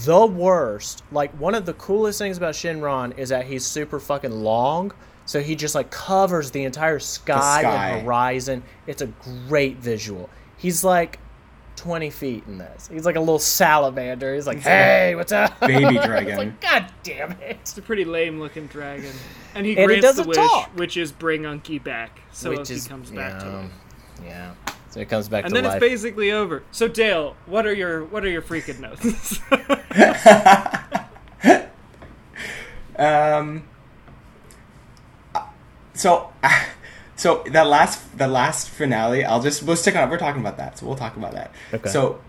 the 0.05 0.25
worst. 0.25 1.03
Like 1.11 1.31
one 1.39 1.55
of 1.55 1.65
the 1.65 1.73
coolest 1.73 2.19
things 2.19 2.37
about 2.37 2.53
Shenron 2.53 3.17
is 3.17 3.29
that 3.29 3.45
he's 3.45 3.65
super 3.65 3.99
fucking 3.99 4.31
long. 4.31 4.91
So 5.25 5.41
he 5.41 5.55
just 5.55 5.75
like 5.75 5.89
covers 5.91 6.51
the 6.51 6.63
entire 6.63 6.99
sky, 6.99 7.61
sky. 7.61 7.89
and 7.91 8.01
horizon. 8.03 8.63
It's 8.87 9.01
a 9.01 9.07
great 9.47 9.77
visual. 9.77 10.29
He's 10.57 10.83
like 10.83 11.19
20 11.79 12.09
feet 12.09 12.43
in 12.45 12.57
this. 12.57 12.89
He's 12.91 13.05
like 13.05 13.15
a 13.15 13.19
little 13.21 13.39
salamander. 13.39 14.35
He's 14.35 14.45
like, 14.45 14.59
hey, 14.59 15.15
what's 15.15 15.31
up? 15.31 15.57
Baby 15.61 15.97
dragon. 16.03 16.37
like, 16.37 16.59
God 16.61 16.91
damn 17.03 17.31
it. 17.33 17.57
It's 17.61 17.77
a 17.77 17.81
pretty 17.81 18.03
lame 18.05 18.39
looking 18.39 18.67
dragon, 18.67 19.13
and 19.55 19.65
he 19.65 19.71
And 19.77 19.79
he 19.79 19.85
grants 19.85 20.01
the 20.01 20.07
doesn't 20.07 20.27
wish, 20.27 20.37
talk. 20.37 20.69
which 20.77 20.97
is 20.97 21.11
bring 21.13 21.43
Unky 21.43 21.81
back, 21.81 22.19
so 22.33 22.49
Which 22.49 22.59
Unky 22.59 22.71
is, 22.71 22.87
comes 22.87 23.11
back 23.11 23.39
to 23.39 23.45
him. 23.45 23.71
Yeah. 24.23 24.53
So 24.89 24.99
it 24.99 25.07
comes 25.07 25.29
back 25.29 25.45
and 25.45 25.53
to 25.53 25.61
then 25.61 25.69
life. 25.69 25.81
it's 25.81 25.89
basically 25.89 26.31
over. 26.31 26.63
So 26.71 26.87
Dale, 26.87 27.35
what 27.45 27.65
are 27.65 27.73
your 27.73 28.03
what 28.05 28.25
are 28.25 28.29
your 28.29 28.41
freaking 28.41 28.79
notes? 28.79 29.39
Um. 32.97 33.63
So, 35.93 36.33
so 37.15 37.43
that 37.51 37.67
last 37.67 37.98
that 38.19 38.29
last 38.29 38.69
finale, 38.69 39.25
I'll 39.25 39.41
just 39.41 39.63
we'll 39.63 39.75
stick 39.75 39.95
on. 39.95 40.09
We're 40.09 40.17
talking 40.17 40.41
about 40.41 40.57
that, 40.57 40.77
so 40.77 40.85
we'll 40.85 40.95
talk 40.95 41.17
about 41.17 41.33
that. 41.33 41.51
Okay. 41.73 41.89
So, 41.89 42.21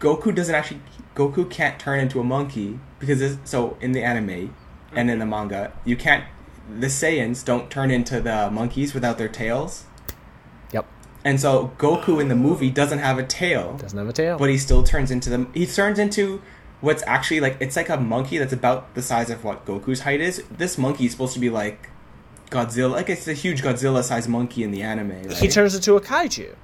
Goku 0.00 0.34
doesn't 0.34 0.54
actually. 0.54 0.80
Goku 1.14 1.48
can't 1.48 1.78
turn 1.78 2.00
into 2.00 2.18
a 2.20 2.24
monkey 2.24 2.80
because 2.98 3.20
it's, 3.20 3.38
so 3.50 3.76
in 3.82 3.92
the 3.92 4.02
anime 4.02 4.54
and 4.96 5.10
in 5.10 5.18
the 5.18 5.24
mm-hmm. 5.24 5.30
manga, 5.30 5.72
you 5.84 5.96
can't. 5.96 6.24
The 6.68 6.86
Saiyans 6.86 7.44
don't 7.44 7.70
turn 7.70 7.90
into 7.90 8.20
the 8.20 8.50
monkeys 8.50 8.94
without 8.94 9.18
their 9.18 9.28
tails, 9.28 9.84
yep. 10.72 10.86
and 11.24 11.40
so 11.40 11.72
Goku 11.78 12.20
in 12.20 12.28
the 12.28 12.36
movie 12.36 12.70
doesn't 12.70 13.00
have 13.00 13.18
a 13.18 13.24
tail 13.24 13.76
Doesn't 13.76 13.98
have 13.98 14.08
a 14.08 14.12
tail. 14.12 14.38
but 14.38 14.48
he 14.48 14.56
still 14.56 14.82
turns 14.82 15.10
into 15.10 15.28
the 15.28 15.46
he 15.52 15.66
turns 15.66 15.98
into 15.98 16.40
what's 16.80 17.02
actually 17.06 17.40
like 17.40 17.56
it's 17.60 17.76
like 17.76 17.88
a 17.88 17.96
monkey 17.96 18.38
that's 18.38 18.52
about 18.52 18.94
the 18.94 19.02
size 19.02 19.28
of 19.28 19.44
what 19.44 19.66
Goku's 19.66 20.00
height 20.00 20.20
is. 20.20 20.42
This 20.50 20.78
monkey 20.78 21.06
is 21.06 21.12
supposed 21.12 21.34
to 21.34 21.40
be 21.40 21.50
like 21.50 21.88
Godzilla, 22.52 22.90
like 22.92 23.08
it's 23.10 23.26
a 23.26 23.32
huge 23.32 23.62
Godzilla 23.62 24.02
sized 24.04 24.28
monkey 24.28 24.62
in 24.62 24.70
the 24.70 24.82
anime. 24.82 25.10
Right? 25.10 25.32
he 25.32 25.48
turns 25.48 25.74
into 25.74 25.96
a 25.96 26.00
kaiju. 26.00 26.54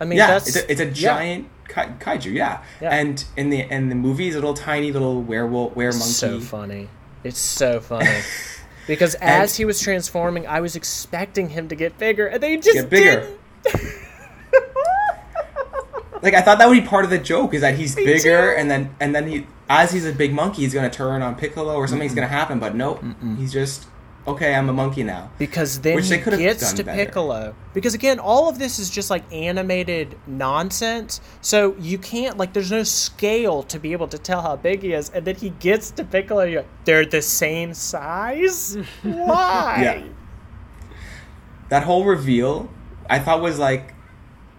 I 0.00 0.04
mean, 0.04 0.18
yeah, 0.18 0.26
that's 0.28 0.48
it's 0.48 0.56
a, 0.56 0.70
it's 0.70 0.80
a 0.80 0.86
yeah. 0.86 0.92
giant 0.92 1.48
kai- 1.68 1.92
kaiju. 1.98 2.32
Yeah. 2.32 2.62
Yeah. 2.80 2.90
and 2.94 3.24
in 3.36 3.50
the 3.50 3.60
in 3.60 3.88
the 3.88 3.94
movie, 3.94 4.30
a 4.30 4.34
little 4.34 4.54
tiny 4.54 4.92
little 4.92 5.22
werewolf 5.22 5.74
were 5.74 5.84
monkey. 5.90 5.98
So 5.98 6.40
funny. 6.40 6.88
It's 7.24 7.38
so 7.38 7.80
funny. 7.80 8.08
Because 8.86 9.14
as 9.14 9.56
he 9.56 9.64
was 9.64 9.80
transforming, 9.80 10.46
I 10.46 10.60
was 10.60 10.76
expecting 10.76 11.48
him 11.48 11.68
to 11.68 11.74
get 11.74 11.96
bigger, 11.96 12.26
and 12.26 12.42
they 12.42 12.58
just 12.58 12.74
Get 12.74 12.90
bigger. 12.90 13.30
didn't. 13.62 13.92
Like 16.22 16.32
I 16.32 16.40
thought 16.40 16.58
that 16.58 16.68
would 16.68 16.80
be 16.82 16.86
part 16.86 17.04
of 17.04 17.10
the 17.10 17.18
joke 17.18 17.52
is 17.52 17.60
that 17.60 17.74
he's 17.74 17.94
bigger 17.94 18.52
and 18.54 18.70
then 18.70 18.94
and 18.98 19.14
then 19.14 19.28
he 19.28 19.46
as 19.68 19.92
he's 19.92 20.06
a 20.06 20.12
big 20.12 20.32
monkey, 20.32 20.62
he's 20.62 20.72
gonna 20.72 20.88
turn 20.88 21.20
on 21.20 21.34
Piccolo 21.34 21.74
or 21.74 21.86
something's 21.86 22.14
gonna 22.14 22.26
happen. 22.28 22.58
But 22.58 22.74
nope, 22.74 23.04
he's 23.36 23.52
just 23.52 23.86
okay. 24.26 24.54
I'm 24.54 24.68
a 24.68 24.72
monkey 24.72 25.02
now. 25.04 25.30
Because 25.38 25.80
then 25.80 25.96
Which 25.96 26.08
he 26.08 26.16
they 26.16 26.18
could've 26.22 26.38
gets 26.38 26.60
done 26.68 26.76
to 26.76 26.84
better. 26.84 27.04
Piccolo. 27.04 27.54
Because 27.72 27.94
again, 27.94 28.18
all 28.18 28.48
of 28.48 28.58
this 28.58 28.78
is 28.78 28.90
just 28.90 29.10
like 29.10 29.24
animated 29.32 30.16
nonsense. 30.26 31.20
So 31.40 31.74
you 31.78 31.98
can't 31.98 32.36
like 32.38 32.52
there's 32.52 32.70
no 32.70 32.82
scale 32.84 33.62
to 33.64 33.78
be 33.78 33.92
able 33.92 34.08
to 34.08 34.18
tell 34.18 34.42
how 34.42 34.56
big 34.56 34.82
he 34.82 34.92
is. 34.92 35.10
And 35.10 35.24
then 35.26 35.36
he 35.36 35.50
gets 35.50 35.90
to 35.92 36.04
Piccolo. 36.04 36.44
You're 36.44 36.60
like, 36.62 36.84
they're 36.84 37.06
the 37.06 37.22
same 37.22 37.74
size. 37.74 38.76
Why? 39.02 39.80
Yeah. 39.82 40.06
that 41.68 41.82
whole 41.84 42.04
reveal 42.04 42.68
i 43.08 43.18
thought 43.18 43.40
was 43.40 43.58
like 43.58 43.94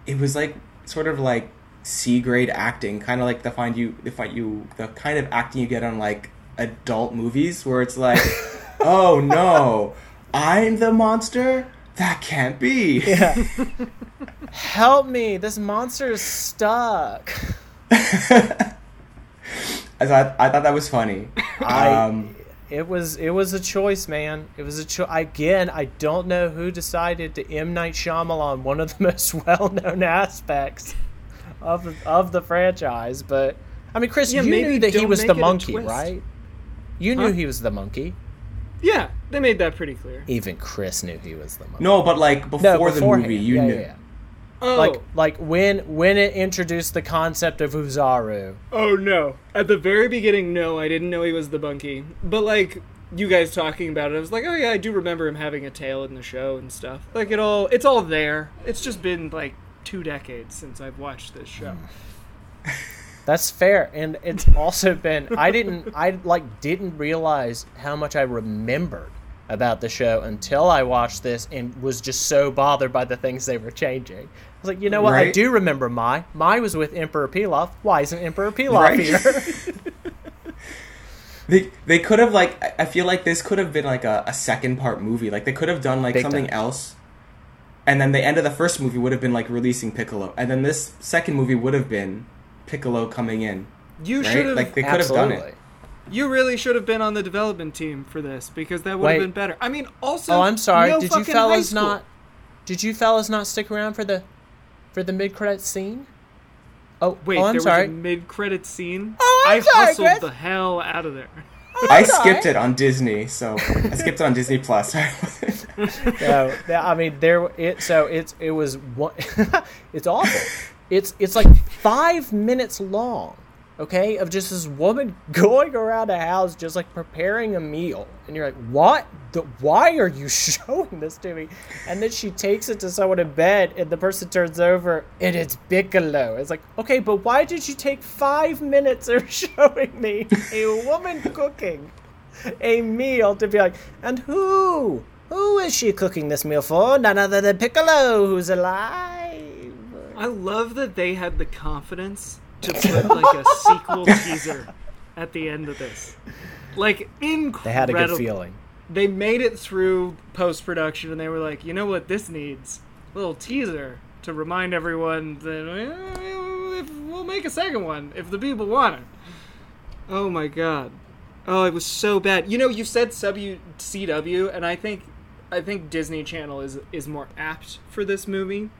it 0.06 0.18
was 0.18 0.34
like 0.36 0.56
sort 0.84 1.06
of 1.06 1.18
like 1.18 1.50
c 1.82 2.20
grade 2.20 2.50
acting 2.50 2.98
kind 3.00 3.20
of 3.20 3.26
like 3.26 3.42
the 3.42 3.50
find 3.50 3.76
you 3.76 3.94
the 4.02 4.10
find 4.10 4.36
you 4.36 4.66
the 4.76 4.88
kind 4.88 5.18
of 5.18 5.26
acting 5.30 5.60
you 5.60 5.66
get 5.66 5.82
on 5.84 5.98
like 5.98 6.30
adult 6.58 7.14
movies 7.14 7.64
where 7.64 7.80
it's 7.82 7.96
like 7.96 8.20
oh 8.86 9.20
no 9.20 9.94
i'm 10.32 10.78
the 10.78 10.92
monster 10.92 11.66
that 11.96 12.20
can't 12.20 12.58
be 12.60 13.00
Yeah. 13.00 13.34
Help 14.52 15.06
me! 15.06 15.36
This 15.38 15.58
monster 15.58 16.12
is 16.12 16.20
stuck. 16.22 17.30
I, 17.90 18.74
thought, 20.00 20.36
I 20.38 20.48
thought 20.48 20.62
that 20.62 20.72
was 20.74 20.88
funny 20.88 21.28
I- 21.60 21.92
um, 21.92 22.34
it 22.68 22.88
was 22.88 23.16
it 23.16 23.30
was 23.30 23.52
a 23.52 23.60
choice, 23.60 24.08
man. 24.08 24.48
It 24.56 24.64
was 24.64 24.78
a 24.80 24.84
choice. 24.84 25.06
Again, 25.10 25.70
I 25.70 25.84
don't 25.84 26.26
know 26.26 26.48
who 26.48 26.72
decided 26.72 27.36
to 27.36 27.48
M 27.54 27.72
Night 27.74 27.94
Shyamalan 27.94 28.62
one 28.62 28.80
of 28.80 28.96
the 28.98 29.04
most 29.12 29.34
well-known 29.34 30.02
aspects 30.02 30.94
of 31.62 31.94
of 32.04 32.32
the 32.32 32.42
franchise, 32.42 33.22
but 33.22 33.56
I 33.94 34.00
mean, 34.00 34.10
Chris, 34.10 34.32
Yeah, 34.32 34.42
you 34.42 34.50
maybe 34.50 34.68
knew 34.70 34.78
that 34.80 34.94
he 34.94 35.06
was 35.06 35.24
the 35.24 35.34
monkey, 35.34 35.76
right? 35.76 36.22
You 36.98 37.14
knew 37.14 37.26
Huh? 37.28 37.32
he 37.32 37.46
was 37.46 37.60
the 37.60 37.70
monkey. 37.70 38.14
Yeah, 38.82 39.10
they 39.30 39.40
made 39.40 39.58
that 39.58 39.74
pretty 39.76 39.94
clear. 39.94 40.22
Even 40.26 40.56
Chris 40.56 41.02
knew 41.02 41.18
he 41.18 41.34
was 41.34 41.56
the 41.56 41.64
monkey. 41.64 41.82
No, 41.84 42.02
but 42.02 42.18
like 42.18 42.50
before 42.50 42.60
No, 42.62 42.78
the 42.90 42.92
beforehand. 43.00 43.22
movie, 43.22 43.36
you 43.36 43.54
Yeah, 43.56 43.66
knew. 43.66 43.74
yeah, 43.74 43.80
yeah. 43.80 43.94
Oh, 44.62 44.76
Like 44.76 45.00
like 45.14 45.36
when 45.38 45.80
when 45.96 46.16
it 46.16 46.32
introduced 46.34 46.94
the 46.94 47.02
concept 47.02 47.60
of 47.60 47.72
Ozaru. 47.74 48.54
oh 48.72 48.94
no! 48.96 49.36
At 49.54 49.66
the 49.68 49.76
very 49.76 50.08
beginning, 50.08 50.52
no, 50.54 50.78
I 50.78 50.88
didn't 50.88 51.10
know 51.10 51.22
he 51.22 51.32
was 51.32 51.50
the 51.50 51.58
monkey. 51.58 52.04
But 52.24 52.42
like 52.42 52.82
you 53.14 53.28
guys 53.28 53.54
talking 53.54 53.88
about 53.90 54.12
it, 54.12 54.16
I 54.16 54.20
was 54.20 54.32
like, 54.32 54.44
oh 54.46 54.54
yeah, 54.54 54.70
I 54.70 54.78
do 54.78 54.92
remember 54.92 55.28
him 55.28 55.34
having 55.36 55.64
a 55.66 55.70
tail 55.70 56.04
in 56.04 56.14
the 56.14 56.22
show 56.22 56.56
and 56.56 56.72
stuff. 56.72 57.06
Like 57.14 57.30
it 57.30 57.38
all, 57.38 57.66
it's 57.68 57.84
all 57.84 58.02
there. 58.02 58.50
It's 58.64 58.80
just 58.80 59.00
been 59.02 59.28
like 59.30 59.54
two 59.84 60.02
decades 60.02 60.54
since 60.54 60.80
I've 60.80 60.98
watched 60.98 61.34
this 61.34 61.48
show. 61.48 61.72
Hmm. 62.64 62.70
That's 63.26 63.50
fair, 63.50 63.90
and 63.92 64.16
it's 64.22 64.46
also 64.56 64.94
been 64.94 65.28
I 65.36 65.50
didn't 65.50 65.92
I 65.94 66.18
like 66.24 66.60
didn't 66.60 66.96
realize 66.96 67.66
how 67.76 67.94
much 67.96 68.16
I 68.16 68.22
remembered 68.22 69.10
about 69.48 69.80
the 69.80 69.88
show 69.88 70.22
until 70.22 70.68
I 70.70 70.82
watched 70.82 71.22
this 71.22 71.46
and 71.52 71.74
was 71.82 72.00
just 72.00 72.26
so 72.26 72.50
bothered 72.50 72.92
by 72.92 73.04
the 73.04 73.16
things 73.16 73.46
they 73.46 73.58
were 73.58 73.70
changing. 73.70 74.26
I 74.28 74.60
was 74.62 74.68
like, 74.68 74.80
you 74.80 74.90
know 74.90 75.02
what? 75.02 75.14
I 75.14 75.30
do 75.30 75.50
remember 75.52 75.88
Mai. 75.88 76.24
Mai 76.34 76.58
was 76.60 76.74
with 76.76 76.94
Emperor 76.94 77.28
Pilaf. 77.28 77.70
Why 77.82 78.00
isn't 78.00 78.18
Emperor 78.18 78.50
Pilaf 78.50 78.80
Right. 78.80 78.98
here? 78.98 79.18
They 81.48 81.70
they 81.86 82.00
could 82.00 82.18
have 82.18 82.32
like 82.34 82.60
I- 82.62 82.74
I 82.80 82.84
feel 82.86 83.06
like 83.06 83.22
this 83.24 83.40
could 83.40 83.58
have 83.58 83.72
been 83.72 83.84
like 83.84 84.04
a, 84.04 84.24
a 84.26 84.32
second 84.32 84.78
part 84.78 85.00
movie. 85.00 85.30
Like 85.30 85.44
they 85.44 85.52
could 85.52 85.68
have 85.68 85.80
done 85.80 86.02
like 86.02 86.14
Big 86.14 86.22
something 86.22 86.46
time. 86.46 86.54
else. 86.54 86.96
And 87.86 88.00
then 88.00 88.10
the 88.10 88.18
end 88.20 88.36
of 88.36 88.42
the 88.42 88.50
first 88.50 88.80
movie 88.80 88.98
would 88.98 89.12
have 89.12 89.20
been 89.20 89.32
like 89.32 89.48
releasing 89.48 89.92
Piccolo. 89.92 90.34
And 90.36 90.50
then 90.50 90.62
this 90.62 90.94
second 90.98 91.34
movie 91.34 91.54
would 91.54 91.72
have 91.72 91.88
been 91.88 92.26
Piccolo 92.66 93.06
coming 93.06 93.42
in. 93.42 93.66
You 94.04 94.22
Right? 94.22 94.26
should 94.32 94.46
have. 94.46 94.56
Like 94.56 94.74
they 94.74 94.82
could 94.82 95.00
have 95.00 95.08
done 95.08 95.32
it. 95.32 95.54
You 96.10 96.28
really 96.28 96.56
should 96.56 96.76
have 96.76 96.86
been 96.86 97.02
on 97.02 97.14
the 97.14 97.22
development 97.22 97.74
team 97.74 98.04
for 98.04 98.22
this 98.22 98.50
because 98.54 98.82
that 98.84 98.98
would 98.98 99.06
Wait. 99.06 99.12
have 99.14 99.22
been 99.22 99.30
better. 99.32 99.56
I 99.60 99.68
mean, 99.68 99.88
also. 100.02 100.34
Oh, 100.34 100.42
I'm 100.42 100.56
sorry. 100.56 100.90
no 100.90 101.00
did 101.00 101.10
you 101.12 101.24
fellas 101.24 101.72
not? 101.72 102.04
Did 102.64 102.82
you 102.82 102.94
fellas 102.94 103.28
not 103.28 103.46
stick 103.46 103.70
around 103.70 103.94
for 103.94 104.04
the 104.04 104.22
for 104.92 105.02
the 105.02 105.12
mid 105.12 105.34
credit 105.34 105.60
scene? 105.60 106.06
Oh, 107.02 107.10
oh 107.10 107.18
Wait, 107.26 107.38
oh, 107.38 107.44
I'm 107.44 107.52
there 107.54 107.60
sorry. 107.60 107.82
was 107.82 107.90
a 107.90 107.92
mid-credit 107.92 108.64
scene. 108.64 109.16
Oh, 109.20 109.44
I'm 109.48 109.58
I 109.58 109.60
sorry, 109.60 109.86
hustled 109.86 110.08
Chris. 110.08 110.18
the 110.20 110.30
hell 110.30 110.80
out 110.80 111.04
of 111.04 111.14
there. 111.14 111.28
Oh, 111.76 111.88
I 111.90 112.02
sorry. 112.04 112.30
skipped 112.30 112.46
it 112.46 112.56
on 112.56 112.72
Disney, 112.74 113.26
so 113.26 113.56
I 113.58 113.94
skipped 113.96 114.20
it 114.20 114.24
on 114.24 114.32
Disney 114.32 114.56
Plus. 114.58 114.94
no, 116.22 116.52
I 116.70 116.94
mean 116.94 117.20
there. 117.20 117.50
It 117.58 117.82
so 117.82 118.06
it's 118.06 118.34
it 118.40 118.52
was 118.52 118.78
one. 118.78 119.12
it's 119.92 120.06
awful. 120.06 120.40
It's 120.90 121.14
it's 121.18 121.34
like 121.36 121.54
five 121.66 122.32
minutes 122.32 122.80
long. 122.80 123.36
Okay, 123.78 124.16
of 124.16 124.30
just 124.30 124.48
this 124.48 124.66
woman 124.66 125.14
going 125.32 125.76
around 125.76 126.08
a 126.08 126.18
house 126.18 126.54
just 126.54 126.76
like 126.76 126.92
preparing 126.94 127.56
a 127.56 127.60
meal, 127.60 128.08
and 128.26 128.34
you're 128.34 128.46
like, 128.46 128.70
what? 128.70 129.06
The, 129.32 129.42
why 129.60 129.98
are 129.98 130.08
you 130.08 130.28
showing 130.30 130.98
this 130.98 131.18
to 131.18 131.34
me? 131.34 131.48
And 131.86 132.02
then 132.02 132.10
she 132.10 132.30
takes 132.30 132.70
it 132.70 132.80
to 132.80 132.90
someone 132.90 133.18
in 133.18 133.32
bed, 133.32 133.74
and 133.76 133.90
the 133.90 133.98
person 133.98 134.30
turns 134.30 134.60
over, 134.60 135.04
and 135.20 135.36
it's 135.36 135.58
Piccolo. 135.68 136.36
It's 136.36 136.48
like, 136.48 136.62
okay, 136.78 137.00
but 137.00 137.16
why 137.16 137.44
did 137.44 137.68
you 137.68 137.74
take 137.74 138.02
five 138.02 138.62
minutes 138.62 139.08
of 139.08 139.30
showing 139.30 140.00
me 140.00 140.26
a 140.52 140.84
woman 140.86 141.20
cooking? 141.22 141.90
a 142.60 142.82
meal 142.82 143.34
to 143.36 143.48
be 143.48 143.58
like, 143.58 143.74
and 144.02 144.18
who? 144.20 145.02
Who 145.28 145.58
is 145.58 145.74
she 145.74 145.92
cooking 145.92 146.28
this 146.28 146.44
meal 146.44 146.62
for? 146.62 146.98
None 146.98 147.18
other 147.18 147.40
than 147.40 147.58
Piccolo, 147.58 148.26
who's 148.26 148.50
alive. 148.50 149.45
I 150.16 150.26
love 150.26 150.74
that 150.76 150.94
they 150.94 151.14
had 151.14 151.38
the 151.38 151.44
confidence 151.44 152.40
to 152.62 152.72
put 152.72 153.04
like 153.04 153.34
a 153.34 153.44
sequel 153.44 154.06
teaser 154.24 154.72
at 155.16 155.32
the 155.32 155.48
end 155.48 155.68
of 155.68 155.78
this. 155.78 156.16
Like 156.74 157.08
incredible. 157.20 157.60
They 157.64 157.72
had 157.72 157.90
a 157.90 157.92
good 157.92 158.16
feeling. 158.16 158.54
They 158.88 159.06
made 159.06 159.40
it 159.40 159.58
through 159.58 160.16
post 160.32 160.64
production 160.64 161.10
and 161.10 161.20
they 161.20 161.28
were 161.28 161.38
like, 161.38 161.64
you 161.64 161.74
know 161.74 161.86
what 161.86 162.08
this 162.08 162.28
needs? 162.28 162.80
A 163.14 163.18
little 163.18 163.34
teaser 163.34 164.00
to 164.22 164.32
remind 164.32 164.72
everyone 164.72 165.38
that 165.40 165.68
eh, 165.68 166.82
we'll 167.08 167.24
make 167.24 167.44
a 167.44 167.50
second 167.50 167.84
one 167.84 168.12
if 168.16 168.30
the 168.30 168.38
people 168.38 168.66
want 168.66 168.96
it. 168.96 169.06
Oh 170.08 170.30
my 170.30 170.46
god. 170.46 170.92
Oh, 171.46 171.64
it 171.64 171.74
was 171.74 171.86
so 171.86 172.18
bad. 172.20 172.50
You 172.50 172.58
know, 172.58 172.68
you 172.68 172.84
said 172.84 173.14
W 173.20 173.58
CW, 173.78 174.54
and 174.54 174.64
I 174.64 174.76
think 174.76 175.02
I 175.50 175.60
think 175.60 175.90
Disney 175.90 176.24
Channel 176.24 176.60
is 176.60 176.78
is 176.90 177.06
more 177.06 177.28
apt 177.36 177.78
for 177.90 178.04
this 178.04 178.26
movie 178.26 178.70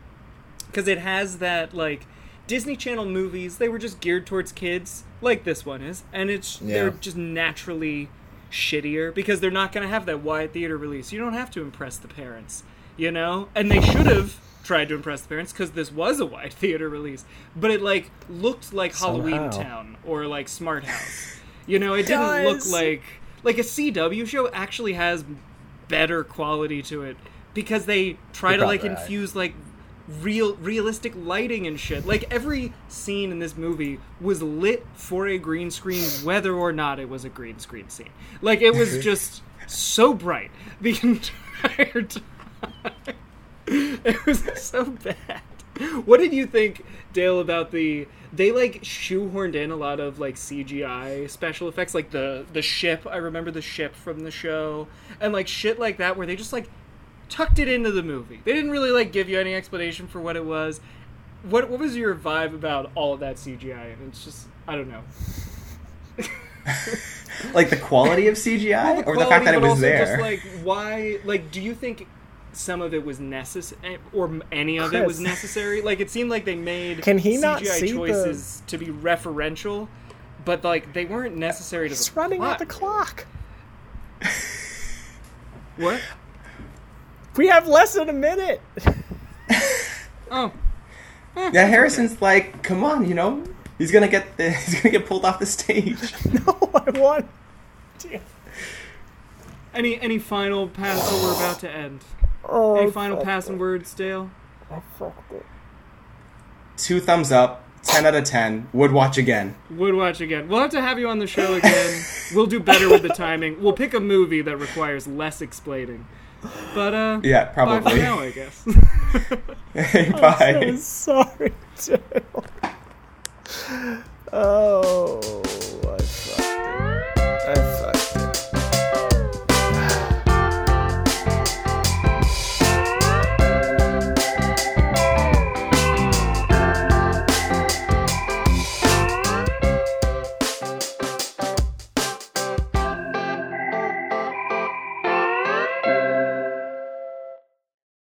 because 0.67 0.89
it 0.89 0.99
has 0.99 1.39
that 1.39 1.75
like 1.75 2.07
Disney 2.47 2.77
Channel 2.77 3.07
movies. 3.07 3.59
They 3.59 3.69
were 3.69 3.79
just 3.79 4.01
geared 4.01 4.27
towards 4.27 4.53
kids, 4.53 5.05
like 5.21 5.45
this 5.45 5.67
one 5.67 5.83
is, 5.83 6.05
and 6.13 6.31
it's 6.31 6.59
they're 6.59 6.91
just 6.91 7.17
naturally 7.17 8.09
shittier 8.51 9.15
because 9.15 9.41
they're 9.41 9.51
not 9.51 9.73
going 9.73 9.83
to 9.83 9.93
have 9.93 10.07
that 10.07 10.23
wide 10.23 10.53
theater 10.53 10.77
release. 10.77 11.13
You 11.13 11.19
don't 11.19 11.35
have 11.35 11.51
to 11.53 11.63
impress 11.63 11.97
the 11.97 12.09
parents, 12.09 12.63
you 12.97 13.11
know, 13.11 13.49
and 13.55 13.71
they 13.71 13.81
should 13.81 14.07
have 14.07 14.41
tried 14.65 14.89
to 14.89 14.95
impress 14.95 15.23
the 15.23 15.29
parents 15.29 15.53
because 15.53 15.73
this 15.73 15.93
was 15.93 16.21
a 16.21 16.27
wide 16.27 16.53
theater 16.53 16.89
release, 16.89 17.25
but 17.55 17.71
it 17.71 17.83
like 17.83 18.11
looked 18.29 18.73
like 18.73 18.93
Halloweentown 18.93 19.97
or 20.05 20.27
like 20.27 20.49
Smart 20.49 20.85
House. 20.85 21.37
You 21.67 21.79
know, 21.81 21.95
it 21.95 22.07
didn't 22.07 22.45
look 22.45 22.67
like 22.71 23.03
like 23.43 23.59
a 23.59 23.63
CW 23.63 24.27
show 24.27 24.49
actually 24.51 24.95
has 24.95 25.25
better 25.89 26.25
quality 26.25 26.83
to 26.83 27.03
it 27.03 27.17
because 27.55 27.87
they 27.87 28.19
try 28.33 28.53
You're 28.53 28.61
to 28.61 28.67
like 28.67 28.83
right. 28.83 28.93
infuse 28.93 29.35
like 29.35 29.55
real 30.09 30.55
realistic 30.57 31.13
lighting 31.17 31.67
and 31.67 31.79
shit. 31.79 32.07
Like 32.07 32.25
every 32.31 32.73
scene 32.89 33.31
in 33.31 33.39
this 33.39 33.57
movie 33.57 34.01
was 34.21 34.43
lit 34.43 34.87
for 34.95 35.27
a 35.27 35.39
green 35.39 35.71
screen 35.71 36.05
whether 36.23 36.55
or 36.55 36.73
not 36.73 36.99
it 36.99 37.09
was 37.09 37.25
a 37.25 37.29
green 37.29 37.59
screen 37.59 37.89
scene. 37.89 38.11
Like 38.41 38.61
it 38.61 38.75
was 38.75 38.99
just 39.05 39.43
so 39.67 40.15
bright 40.15 40.51
the 40.81 40.99
entire 41.03 42.03
time. 42.03 42.23
It 43.67 44.25
was 44.27 44.43
so 44.63 44.85
bad. 44.85 45.43
What 46.05 46.21
did 46.21 46.33
you 46.33 46.47
think, 46.47 46.85
Dale, 47.13 47.41
about 47.41 47.71
the 47.71 48.09
they 48.33 48.53
like 48.53 48.83
shoehorned 48.83 49.55
in 49.55 49.71
a 49.71 49.77
lot 49.77 50.01
of 50.01 50.19
like 50.19 50.37
CGI 50.37 51.29
special 51.29 51.69
effects, 51.69 51.95
like 51.95 52.11
the 52.11 52.47
the 52.53 52.63
ship. 52.63 53.07
I 53.11 53.17
remember 53.17 53.51
the 53.51 53.63
ship 53.63 53.95
from 53.95 54.21
the 54.21 54.31
show, 54.31 54.89
and 55.21 55.33
like 55.33 55.49
shit 55.49 55.79
like 55.79 55.99
that, 55.99 56.17
where 56.17 56.27
they 56.27 56.37
just 56.37 56.53
like 56.53 56.69
tucked 57.29 57.59
it 57.59 57.69
into 57.69 57.91
the 57.91 58.03
movie. 58.03 58.41
They 58.45 58.53
didn't 58.53 58.71
really 58.71 58.91
like 58.91 59.13
give 59.13 59.29
you 59.29 59.39
any 59.39 59.55
explanation 59.55 60.07
for 60.07 60.21
what 60.21 60.37
it 60.37 60.45
was. 60.45 60.81
What 61.43 61.71
what 61.71 61.79
was 61.81 61.97
your 61.97 62.15
vibe 62.15 62.55
about 62.55 62.91
all 62.95 63.15
of 63.15 63.21
that 63.21 63.37
CGI? 63.37 63.93
And 63.95 64.09
it's 64.09 64.25
just 64.25 64.47
I 64.67 64.75
don't 64.77 64.89
know. 64.91 65.03
like 67.55 67.71
the 67.71 67.77
quality 67.77 68.29
of 68.29 68.35
CGI, 68.35 68.99
or 69.07 69.17
the 69.17 69.25
quality, 69.25 69.31
fact 69.31 69.45
that 69.45 69.55
it 69.55 69.61
was 69.61 69.71
also 69.71 69.81
there. 69.83 70.07
Just 70.07 70.21
like 70.21 70.41
why? 70.63 71.19
Like, 71.25 71.51
do 71.51 71.61
you 71.61 71.75
think 71.75 72.07
some 72.53 72.81
of 72.81 72.95
it 72.95 73.05
was 73.05 73.21
necessary, 73.21 73.95
eh, 73.95 73.99
or 74.13 74.41
any 74.51 74.79
of 74.79 74.95
it 74.95 75.07
was 75.07 75.21
necessary? 75.21 75.83
Like, 75.83 76.01
it 76.01 76.11
seemed 76.11 76.31
like 76.31 76.45
they 76.47 76.57
made 76.57 77.03
Can 77.03 77.19
he 77.19 77.37
CGI 77.37 77.41
not 77.43 77.67
see 77.67 77.91
the- 77.93 77.97
choices 77.97 78.63
to 78.69 78.79
be 78.79 78.87
referential, 78.87 79.89
but 80.45 80.65
like 80.65 80.93
they 80.95 81.05
weren't 81.05 81.37
necessary 81.37 81.89
to 81.89 81.93
It's 81.93 82.09
the 82.09 82.19
running 82.21 82.39
plot. 82.41 82.53
out 82.53 82.59
the 82.59 82.67
clock. 82.67 83.27
What? 85.77 86.01
We 87.37 87.49
have 87.49 87.67
less 87.69 87.95
than 87.95 88.09
a 88.09 88.13
minute. 88.13 88.61
Oh, 90.29 90.53
yeah, 91.37 91.67
Harrison's 91.67 92.21
like, 92.21 92.65
come 92.65 92.83
on, 92.83 93.09
you 93.09 93.15
know, 93.15 93.45
he's 93.79 93.93
gonna 93.93 94.09
get 94.09 94.37
the, 94.37 94.51
he's 94.65 94.75
gonna 94.75 94.91
get 94.91 95.07
pulled 95.07 95.25
off 95.25 95.39
the 95.39 95.47
stage. 95.47 95.97
no, 96.47 96.59
I 96.75 96.91
want. 96.99 97.29
any 99.73 100.01
any 100.01 100.19
final 100.19 100.67
pass? 100.67 100.99
Oh, 101.01 101.23
we're 101.25 101.45
about 101.45 101.61
to 101.61 101.71
end. 101.71 102.01
Oh, 102.45 102.77
Any 102.77 102.91
final 102.91 103.19
passing 103.23 103.57
words, 103.57 103.95
Dale? 103.95 104.31
I 104.69 104.81
fucked 104.99 105.33
it. 105.33 105.47
Two 106.77 106.99
thumbs 107.01 107.31
up, 107.31 107.65
ten 107.85 108.05
out 108.05 108.17
of 108.17 108.25
ten. 108.25 108.69
Would 108.73 108.91
watch 108.91 109.17
again. 109.17 109.55
Would 109.71 109.95
watch 109.95 110.21
again. 110.21 110.49
We'll 110.49 110.61
have 110.61 110.71
to 110.73 110.81
have 110.83 110.99
you 110.99 111.09
on 111.09 111.21
the 111.21 111.29
show 111.29 111.55
again. 111.55 112.03
we'll 112.35 112.47
do 112.47 112.59
better 112.59 112.89
with 112.89 113.03
the 113.03 113.11
timing. 113.11 113.63
We'll 113.63 113.73
pick 113.75 113.95
a 113.95 114.01
movie 114.01 114.43
that 114.43 114.57
requires 114.57 115.07
less 115.07 115.41
explaining. 115.41 116.07
But 116.75 116.95
uh, 116.95 117.21
Yeah, 117.23 117.45
bye 117.45 117.51
for 117.51 117.53
probably. 117.55 118.01
now, 118.01 118.19
I 118.21 118.31
guess. 118.31 118.65
Hey, 119.75 120.11
bye. 120.21 120.61
I'm 120.67 120.77
so 120.79 121.23
sorry, 121.23 121.53
Jill. 121.81 122.01
Oh. 124.33 125.21